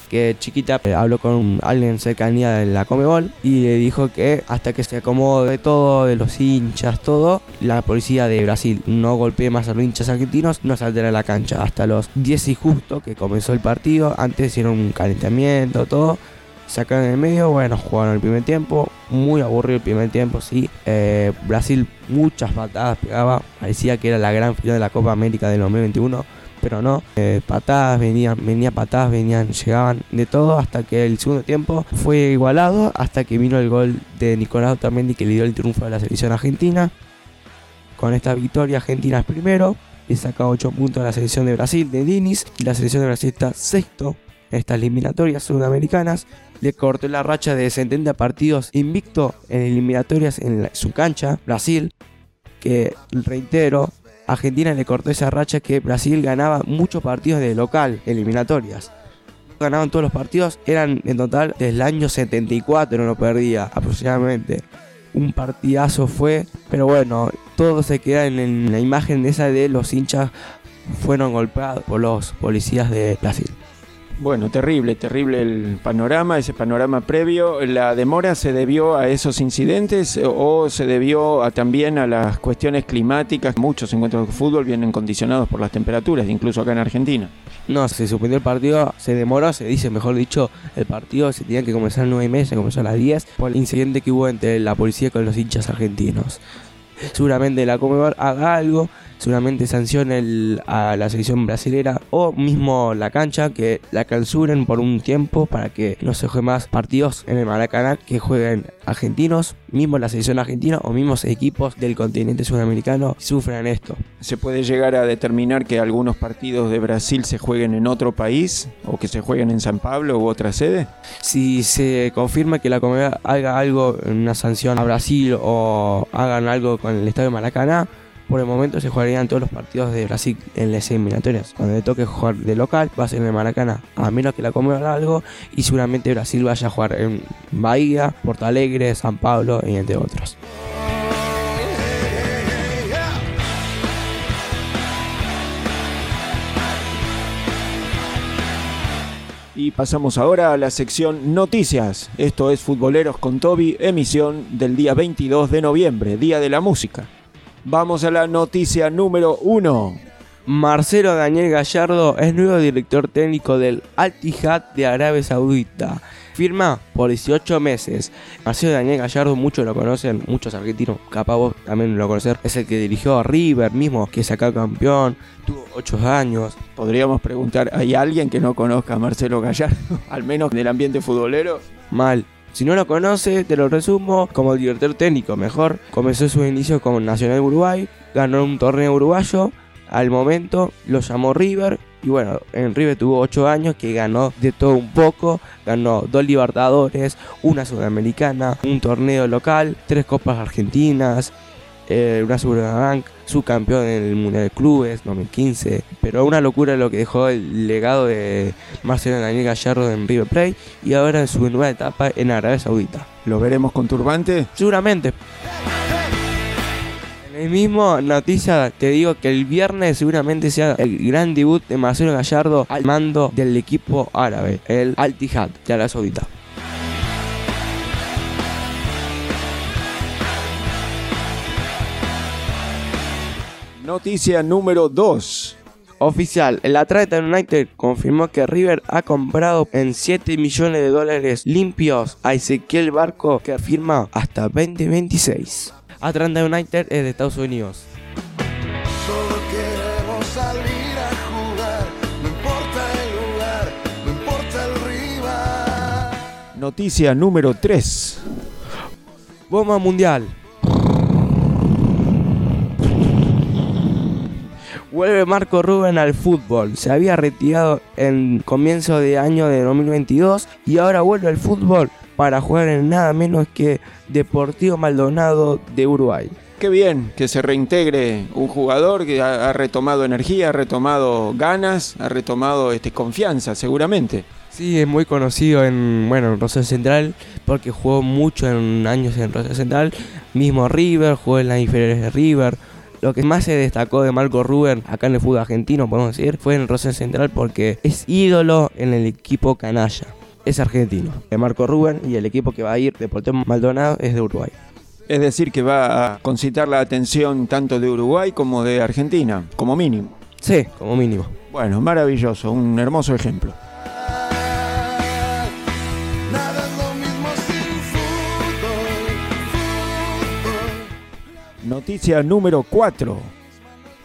que 0.09 0.37
Chiquita 0.38 0.81
habló 0.97 1.19
con 1.19 1.61
alguien 1.62 1.93
en 1.93 1.99
cercanía 1.99 2.50
de 2.52 2.67
la 2.67 2.85
Comebol 2.85 3.31
y 3.43 3.62
le 3.62 3.76
dijo 3.76 4.11
que 4.12 4.43
hasta 4.49 4.73
que 4.73 4.83
se 4.83 4.99
acomode 4.99 5.59
todo, 5.59 6.07
de 6.07 6.17
los 6.17 6.40
hinchas, 6.40 7.00
todo, 7.00 7.43
la 7.61 7.83
policía 7.83 8.26
de 8.26 8.43
Brasil 8.43 8.83
no 8.87 9.17
golpee 9.17 9.50
más 9.50 9.69
a 9.69 9.75
los 9.75 9.85
hinchas 9.85 10.09
argentinos, 10.09 10.61
no 10.64 10.76
saldrá 10.76 11.09
a 11.09 11.12
la 11.12 11.23
cancha. 11.23 11.62
Hasta 11.62 11.87
los 11.87 12.09
10 12.14 12.49
y 12.49 12.55
justo 12.55 13.00
que 13.00 13.14
comenzó 13.14 13.52
el 13.52 13.61
partido, 13.61 14.14
antes 14.19 14.49
hicieron 14.49 14.73
un 14.73 14.93
calentamiento, 14.93 15.87
todo. 15.87 16.19
Sacaron 16.69 17.07
en 17.07 17.11
el 17.13 17.17
medio, 17.17 17.51
bueno, 17.51 17.77
jugaron 17.77 18.15
el 18.15 18.21
primer 18.21 18.45
tiempo, 18.45 18.89
muy 19.11 19.41
aburrido 19.41 19.77
el 19.77 19.83
primer 19.83 20.11
tiempo, 20.11 20.41
sí. 20.41 20.71
Eh, 20.87 21.33
Brasil 21.47 21.89
muchas 22.09 22.53
patadas 22.53 22.99
pegaba, 22.99 23.43
parecía 23.59 23.97
que 23.97 24.09
era 24.09 24.19
la 24.19 24.31
gran 24.31 24.55
final 24.55 24.75
de 24.75 24.81
la 24.81 24.91
Copa 24.91 25.11
América 25.11 25.49
del 25.49 25.61
2021 25.61 26.25
pero 26.61 26.83
no. 26.83 27.03
Eh, 27.17 27.41
patadas, 27.47 27.99
venían, 28.01 28.39
venía 28.45 28.71
patadas, 28.71 29.11
venían, 29.11 29.49
llegaban 29.51 30.03
de 30.11 30.27
todo 30.27 30.59
hasta 30.59 30.83
que 30.83 31.07
el 31.07 31.19
segundo 31.19 31.43
tiempo 31.43 31.85
fue 31.95 32.33
igualado, 32.33 32.93
hasta 32.95 33.25
que 33.25 33.39
vino 33.39 33.59
el 33.59 33.69
gol 33.69 34.01
de 34.19 34.37
Nicolás 34.37 34.73
Otamendi 34.73 35.15
que 35.15 35.25
le 35.25 35.33
dio 35.33 35.45
el 35.45 35.55
triunfo 35.55 35.85
a 35.85 35.91
la 35.91 36.01
selección 36.01 36.33
argentina. 36.33 36.91
Con 37.97 38.15
esta 38.15 38.35
victoria 38.35 38.77
Argentina 38.77 39.21
es 39.21 39.25
primero, 39.25 39.77
le 40.09 40.17
saca 40.17 40.47
8 40.47 40.71
puntos 40.71 41.01
a 41.01 41.05
la 41.05 41.13
selección 41.13 41.47
de 41.47 41.55
Brasil 41.55 41.91
de 41.91 42.05
Diniz 42.05 42.47
y 42.59 42.65
la 42.65 42.75
selección 42.75 43.03
de 43.03 43.09
Brasil 43.09 43.29
está 43.31 43.53
sexto 43.53 44.17
en 44.51 44.59
estas 44.61 44.77
eliminatorias 44.77 45.43
sudamericanas. 45.43 46.27
Le 46.61 46.73
cortó 46.73 47.09
la 47.09 47.23
racha 47.23 47.55
de 47.55 47.71
70 47.71 48.15
partidos 48.15 48.71
invicto 48.73 49.35
en 49.49 49.62
eliminatorias 49.62 50.38
en 50.38 50.69
su 50.73 50.93
cancha, 50.93 51.38
Brasil, 51.47 51.95
que 52.61 52.95
reitero, 53.12 53.91
Argentina 54.27 54.75
le 54.75 54.85
cortó 54.85 55.11
esa 55.11 55.31
racha 55.31 55.61
que 55.61 55.81
Brasil 55.81 56.23
ganaba 56.23 56.62
muchos 56.67 57.03
partidos 57.03 57.41
de 57.41 57.55
local, 57.55 58.00
eliminatorias. 58.07 58.93
ganaban 59.59 59.91
todos 59.91 60.03
los 60.03 60.12
partidos, 60.12 60.59
eran 60.67 61.00
en 61.05 61.17
total 61.17 61.55
desde 61.59 61.71
el 61.71 61.83
año 61.83 62.09
74 62.09 63.05
no 63.05 63.17
perdía 63.17 63.65
aproximadamente. 63.65 64.62
Un 65.15 65.33
partidazo 65.33 66.07
fue, 66.07 66.47
pero 66.71 66.87
bueno, 66.87 67.31
todo 67.57 67.83
se 67.83 67.99
queda 67.99 68.27
en, 68.27 68.38
en 68.38 68.71
la 68.71 68.79
imagen 68.79 69.25
esa 69.27 69.49
de 69.49 69.69
los 69.69 69.93
hinchas 69.93 70.31
fueron 71.00 71.33
golpeados 71.33 71.85
por 71.85 72.00
los 72.00 72.33
policías 72.33 72.91
de 72.91 73.19
Brasil. 73.21 73.50
Bueno, 74.21 74.51
terrible, 74.51 74.97
terrible 74.97 75.41
el 75.41 75.79
panorama, 75.81 76.39
ese 76.39 76.53
panorama 76.53 77.03
previo. 77.03 77.65
¿La 77.65 77.95
demora 77.95 78.35
se 78.35 78.53
debió 78.53 78.97
a 78.97 79.07
esos 79.07 79.41
incidentes 79.41 80.19
o 80.25 80.69
se 80.71 80.87
debió 80.87 81.45
a, 81.45 81.53
también 81.53 81.99
a 81.99 82.07
las 82.09 82.41
cuestiones 82.41 82.85
climáticas? 82.85 83.57
Muchos 83.57 83.93
encuentros 83.93 84.27
de 84.27 84.33
fútbol 84.33 84.65
vienen 84.65 84.91
condicionados 84.91 85.49
por 85.49 85.61
las 85.61 85.71
temperaturas, 85.71 86.29
incluso 86.29 86.63
acá 86.63 86.73
en 86.73 86.79
Argentina. 86.79 87.31
No, 87.69 87.87
se 87.87 88.09
suspendió 88.09 88.39
el 88.39 88.43
partido, 88.43 88.93
se 88.99 89.15
demoró, 89.15 89.53
se 89.53 89.67
dice, 89.67 89.89
mejor 89.89 90.17
dicho, 90.17 90.51
el 90.75 90.87
partido 90.87 91.33
se 91.33 91.45
tenía 91.45 91.63
que 91.63 91.73
comenzar 91.73 92.03
a 92.03 92.07
las 92.07 92.11
9 92.11 92.25
y 92.25 92.29
media, 92.29 92.47
se 92.47 92.57
comenzó 92.57 92.81
a 92.81 92.85
las 92.85 92.97
10 92.97 93.25
por 93.37 93.53
el 93.53 93.57
incidente 93.57 94.01
que 94.01 94.11
hubo 94.11 94.27
entre 94.27 94.59
la 94.59 94.75
policía 94.75 95.11
con 95.11 95.25
los 95.25 95.37
hinchas 95.37 95.69
argentinos. 95.69 96.41
Seguramente 97.13 97.65
la 97.65 97.79
Comebol 97.79 98.17
haga 98.19 98.57
algo, 98.57 98.89
seguramente 99.19 99.67
sancione 99.67 100.19
el- 100.19 100.63
a 100.67 100.97
la 100.97 101.09
selección 101.11 101.47
brasilera 101.47 102.01
o 102.11 102.33
mismo 102.33 102.95
la 102.95 103.11
cancha, 103.11 103.51
que 103.51 103.81
la 103.91 104.05
clausuren 104.05 104.65
por 104.67 104.81
un 104.81 105.01
tiempo 105.01 105.47
para 105.47 105.69
que 105.69 105.99
no 106.01 106.15
se 106.15 106.27
jueguen 106.29 106.47
más 106.47 106.69
partidos 106.69 107.25
en 107.27 107.37
el 107.39 107.47
Maracaná 107.47 107.97
que 107.97 108.19
jueguen 108.19 108.67
argentinos, 108.87 109.55
mismo 109.71 109.99
la 109.99 110.09
selección 110.09 110.39
argentina 110.39 110.79
o 110.83 110.93
mismos 110.93 111.25
equipos 111.25 111.77
del 111.77 111.95
continente 111.95 112.45
sudamericano 112.45 113.17
sufran 113.19 113.67
esto. 113.67 113.97
¿Se 114.21 114.37
puede 114.37 114.63
llegar 114.63 114.95
a 114.95 115.03
determinar 115.05 115.67
que 115.67 115.79
algunos 115.79 116.17
partidos 116.17 116.71
de 116.71 116.79
Brasil 116.79 117.25
se 117.25 117.39
jueguen 117.39 117.75
en 117.75 117.87
otro 117.87 118.13
país 118.13 118.69
o 118.87 118.97
que 118.97 119.09
se 119.09 119.21
jueguen 119.21 119.51
en 119.51 119.61
San 119.61 119.79
Pablo 119.79 120.19
u 120.19 120.27
otra 120.27 120.53
sede? 120.53 120.87
Si 121.21 121.63
se 121.65 122.13
confirma 122.15 122.61
que 122.61 122.71
la 122.71 122.81
Conmebol 122.81 123.19
haga 123.25 123.59
algo, 123.59 123.99
una 124.07 124.35
sanción 124.35 124.79
a 124.79 124.85
Brasil 124.85 125.37
o 125.39 126.09
hagan 126.13 126.49
algo 126.49 126.79
con 126.79 126.95
el 126.97 127.07
estadio 127.07 127.31
Maracaná, 127.31 127.89
por 128.28 128.40
el 128.40 128.47
momento 128.47 128.80
se 128.80 128.90
jugarían 128.90 129.26
todos 129.26 129.40
los 129.40 129.50
partidos 129.50 129.92
de 129.92 130.06
Brasil 130.06 130.37
en 130.54 130.70
las 130.70 130.90
eliminatorias. 130.90 131.54
Cuando 131.56 131.75
le 131.75 131.82
toque 131.82 132.04
jugar 132.04 132.37
de 132.37 132.54
local, 132.54 132.90
va 132.99 133.04
a 133.04 133.08
ser 133.08 133.20
en 133.20 133.26
el 133.26 133.32
Maracaná, 133.32 133.80
a 133.97 134.11
menos 134.11 134.35
que 134.35 134.42
la 134.42 134.50
haga 134.50 134.94
algo 134.94 135.23
y 135.56 135.62
seguramente 135.62 136.12
Brasil 136.12 136.44
vaya 136.44 136.66
a 136.66 136.70
jugar 136.70 137.00
en 137.00 137.23
Bahía, 137.50 138.14
Porto 138.23 138.44
Alegre, 138.44 138.94
San 138.94 139.16
Pablo 139.16 139.62
y 139.66 139.76
entre 139.76 139.97
otros. 139.97 140.37
Y 149.56 149.73
pasamos 149.73 150.18
ahora 150.18 150.52
a 150.52 150.56
la 150.56 150.70
sección 150.70 151.35
Noticias. 151.35 152.11
Esto 152.16 152.52
es 152.52 152.61
Futboleros 152.61 153.18
con 153.18 153.40
Toby, 153.40 153.76
emisión 153.80 154.56
del 154.56 154.76
día 154.76 154.94
22 154.94 155.50
de 155.50 155.62
noviembre, 155.62 156.16
Día 156.16 156.38
de 156.38 156.49
la 156.49 156.61
Música. 156.61 157.08
Vamos 157.71 158.03
a 158.03 158.11
la 158.11 158.27
noticia 158.27 158.89
número 158.89 159.37
1. 159.43 160.01
Marcelo 160.47 161.15
Daniel 161.15 161.51
Gallardo 161.51 162.17
es 162.17 162.33
nuevo 162.33 162.57
director 162.57 163.09
técnico 163.09 163.59
del 163.59 163.83
Al 163.95 164.15
Ittihad 164.23 164.73
de 164.75 164.87
Arabia 164.87 165.23
Saudita. 165.23 166.01
Firma 166.33 166.81
por 166.95 167.11
18 167.11 167.61
meses. 167.61 168.11
Marcelo 168.43 168.73
Daniel 168.73 168.97
Gallardo, 168.97 169.37
muchos 169.37 169.67
lo 169.67 169.75
conocen, 169.75 170.23
muchos 170.29 170.55
argentinos, 170.55 170.97
capaz 171.11 171.37
vos 171.37 171.55
también 171.67 171.99
lo 171.99 172.09
conocer. 172.09 172.39
Es 172.43 172.57
el 172.57 172.65
que 172.65 172.79
dirigió 172.79 173.19
a 173.19 173.23
River 173.23 173.71
mismo, 173.73 174.07
que 174.07 174.25
sacó 174.25 174.51
campeón, 174.55 175.15
tuvo 175.45 175.67
8 175.75 175.99
años. 176.09 176.57
Podríamos 176.75 177.21
preguntar, 177.21 177.69
¿hay 177.75 177.95
alguien 177.95 178.31
que 178.31 178.41
no 178.41 178.55
conozca 178.55 178.95
a 178.95 178.99
Marcelo 178.99 179.43
Gallardo? 179.43 179.77
Al 180.09 180.25
menos 180.25 180.51
del 180.53 180.69
ambiente 180.69 181.03
futbolero. 181.03 181.61
Mal. 181.91 182.25
Si 182.52 182.64
no 182.64 182.75
lo 182.75 182.87
conoce, 182.87 183.45
te 183.45 183.57
lo 183.57 183.69
resumo 183.69 184.28
como 184.33 184.57
director 184.57 184.95
técnico. 184.95 185.37
Mejor 185.37 185.78
comenzó 185.90 186.28
su 186.28 186.45
inicio 186.45 186.81
con 186.81 187.05
Nacional 187.05 187.40
Uruguay, 187.40 187.88
ganó 188.14 188.45
un 188.45 188.59
torneo 188.59 188.95
uruguayo. 188.95 189.52
Al 189.88 190.11
momento 190.11 190.73
lo 190.87 191.00
llamó 191.00 191.33
River. 191.35 191.78
Y 192.02 192.11
bueno, 192.11 192.40
en 192.52 192.75
River 192.75 192.97
tuvo 192.97 193.19
8 193.21 193.49
años 193.49 193.75
que 193.76 193.93
ganó 193.93 194.33
de 194.40 194.52
todo 194.52 194.75
un 194.75 194.93
poco. 194.93 195.40
Ganó 195.64 196.05
dos 196.11 196.25
Libertadores, 196.25 197.17
una 197.43 197.64
Sudamericana, 197.64 198.59
un 198.64 198.81
torneo 198.81 199.26
local, 199.26 199.76
tres 199.87 200.05
Copas 200.05 200.38
Argentinas, 200.38 201.33
eh, 201.88 202.23
una 202.25 202.38
Superbank, 202.38 203.07
subcampeón 203.28 203.85
en 203.85 204.02
el 204.02 204.16
Mundial 204.16 204.44
de 204.44 204.50
Clubes 204.50 205.02
2015. 205.04 205.82
Pero 206.00 206.25
una 206.25 206.40
locura 206.40 206.76
lo 206.76 206.90
que 206.90 206.99
dejó 206.99 207.28
el 207.28 207.66
legado 207.66 208.06
de 208.06 208.54
Marcelo 208.82 209.20
Daniel 209.20 209.44
Gallardo 209.44 209.90
en 209.92 210.08
River 210.08 210.26
Plate 210.26 210.54
y 210.85 210.94
ahora 210.94 211.20
en 211.20 211.28
su 211.28 211.49
nueva 211.50 211.70
etapa 211.70 212.11
en 212.14 212.30
Arabia 212.30 212.58
Saudita. 212.58 213.06
¿Lo 213.26 213.38
veremos 213.38 213.73
con 213.73 213.87
turbante? 213.87 214.47
Seguramente. 214.54 215.12
En 217.30 217.42
el 217.44 217.50
mismo 217.50 218.00
noticia 218.00 218.73
te 218.76 218.90
digo 218.90 219.14
que 219.14 219.30
el 219.30 219.44
viernes 219.44 219.99
seguramente 219.99 220.50
sea 220.50 220.73
el 220.73 220.99
gran 221.06 221.35
debut 221.35 221.62
de 221.68 221.76
Marcelo 221.76 222.12
Gallardo 222.12 222.66
al 222.68 222.85
mando 222.85 223.30
del 223.35 223.56
equipo 223.56 224.11
árabe, 224.12 224.58
el 224.66 224.94
Al 224.97 225.11
Ittihad 225.11 225.50
de 225.64 225.73
Arabia 225.75 225.88
Saudita. 225.88 226.26
Noticia 233.88 234.42
número 234.42 234.90
2. 234.90 235.57
Oficial, 236.00 236.61
el 236.62 236.76
Atlanta 236.76 237.21
United 237.21 237.68
confirmó 237.75 238.28
que 238.28 238.47
River 238.47 238.83
ha 238.87 239.00
comprado 239.00 239.66
en 239.73 239.95
7 239.95 240.37
millones 240.37 240.83
de 240.83 240.88
dólares 240.90 241.47
limpios 241.47 242.18
a 242.23 242.35
Ezequiel 242.35 242.90
Barco 242.90 243.38
que 243.38 243.59
firma 243.59 244.11
hasta 244.12 244.42
2026. 244.42 245.73
Atlanta 246.00 246.45
United 246.45 246.80
es 246.90 247.02
de 247.02 247.09
Estados 247.09 247.38
Unidos. 247.38 247.87
Solo 249.07 249.40
queremos 249.50 250.26
salir 250.26 250.99
a 250.99 251.11
jugar, 251.30 251.87
no 252.21 252.28
importa 252.28 252.92
el 252.92 253.11
lugar, 253.16 253.73
no 254.04 254.11
importa 254.12 254.66
el 254.66 254.75
rival. 254.85 256.61
Noticia 256.61 257.14
número 257.14 257.54
3. 257.54 258.21
Bomba 259.49 259.78
Mundial. 259.78 260.28
Vuelve 264.99 265.25
Marco 265.26 265.62
Rubén 265.62 265.97
al 265.97 266.12
fútbol. 266.12 266.76
Se 266.76 266.90
había 266.90 267.14
retirado 267.14 267.81
en 267.97 268.43
comienzo 268.45 268.99
de 268.99 269.17
año 269.17 269.47
de 269.47 269.62
2022 269.62 270.49
y 270.67 270.78
ahora 270.78 271.02
vuelve 271.02 271.28
al 271.28 271.37
fútbol 271.37 271.88
para 272.17 272.40
jugar 272.40 272.67
en 272.67 272.88
nada 272.88 273.12
menos 273.12 273.47
que 273.55 273.81
Deportivo 274.09 274.76
Maldonado 274.76 275.61
de 275.76 275.87
Uruguay. 275.87 276.28
Qué 276.59 276.69
bien 276.69 277.12
que 277.17 277.28
se 277.28 277.43
reintegre 277.43 278.26
un 278.35 278.49
jugador 278.49 279.07
que 279.07 279.23
ha, 279.23 279.50
ha 279.50 279.52
retomado 279.52 280.05
energía, 280.05 280.49
ha 280.49 280.52
retomado 280.52 281.33
ganas, 281.37 281.95
ha 282.00 282.09
retomado 282.09 282.73
este, 282.73 282.90
confianza, 282.90 283.55
seguramente. 283.55 284.25
Sí, 284.50 284.81
es 284.81 284.88
muy 284.88 285.05
conocido 285.05 285.64
en, 285.64 286.07
bueno, 286.09 286.33
en 286.33 286.40
Rosario 286.40 286.67
Central 286.67 287.14
porque 287.45 287.71
jugó 287.71 288.02
mucho 288.02 288.50
en 288.50 288.85
años 288.88 289.17
en 289.17 289.33
Rosario 289.33 289.55
Central. 289.55 289.95
Mismo 290.35 290.69
River, 290.69 291.14
jugó 291.14 291.38
en 291.38 291.47
las 291.47 291.61
inferiores 291.61 292.00
de 292.00 292.11
River. 292.11 292.59
Lo 293.00 293.14
que 293.14 293.23
más 293.23 293.45
se 293.45 293.52
destacó 293.52 294.02
de 294.02 294.11
Marco 294.11 294.43
Rubén 294.43 294.83
acá 294.88 295.07
en 295.07 295.14
el 295.14 295.21
fútbol 295.21 295.38
argentino, 295.38 295.88
podemos 295.88 296.17
decir, 296.17 296.37
fue 296.37 296.57
en 296.57 296.67
Rosario 296.67 296.95
Central 296.95 297.31
porque 297.31 297.78
es 297.85 298.05
ídolo 298.09 298.73
en 298.76 298.93
el 298.93 299.07
equipo 299.07 299.55
canalla. 299.55 300.07
Es 300.45 300.59
argentino. 300.59 301.12
De 301.31 301.38
Marco 301.38 301.67
Rubén 301.67 302.00
y 302.09 302.17
el 302.17 302.26
equipo 302.26 302.52
que 302.52 302.62
va 302.62 302.73
a 302.73 302.78
ir, 302.78 302.97
Deportivo 302.97 303.45
Maldonado, 303.47 303.97
es 304.00 304.14
de 304.14 304.21
Uruguay. 304.21 304.50
Es 305.07 305.21
decir, 305.21 305.52
que 305.52 305.62
va 305.62 306.14
a 306.14 306.19
concitar 306.19 306.67
la 306.69 306.81
atención 306.81 307.47
tanto 307.47 307.78
de 307.78 307.88
Uruguay 307.88 308.33
como 308.33 308.64
de 308.64 308.81
Argentina, 308.83 309.45
como 309.57 309.76
mínimo. 309.76 310.11
Sí, 310.40 310.67
como 310.78 310.97
mínimo. 310.97 311.26
Bueno, 311.52 311.81
maravilloso, 311.81 312.50
un 312.50 312.78
hermoso 312.78 313.14
ejemplo. 313.14 313.52
Noticia 321.69 322.23
número 322.23 322.63
4. 322.63 323.19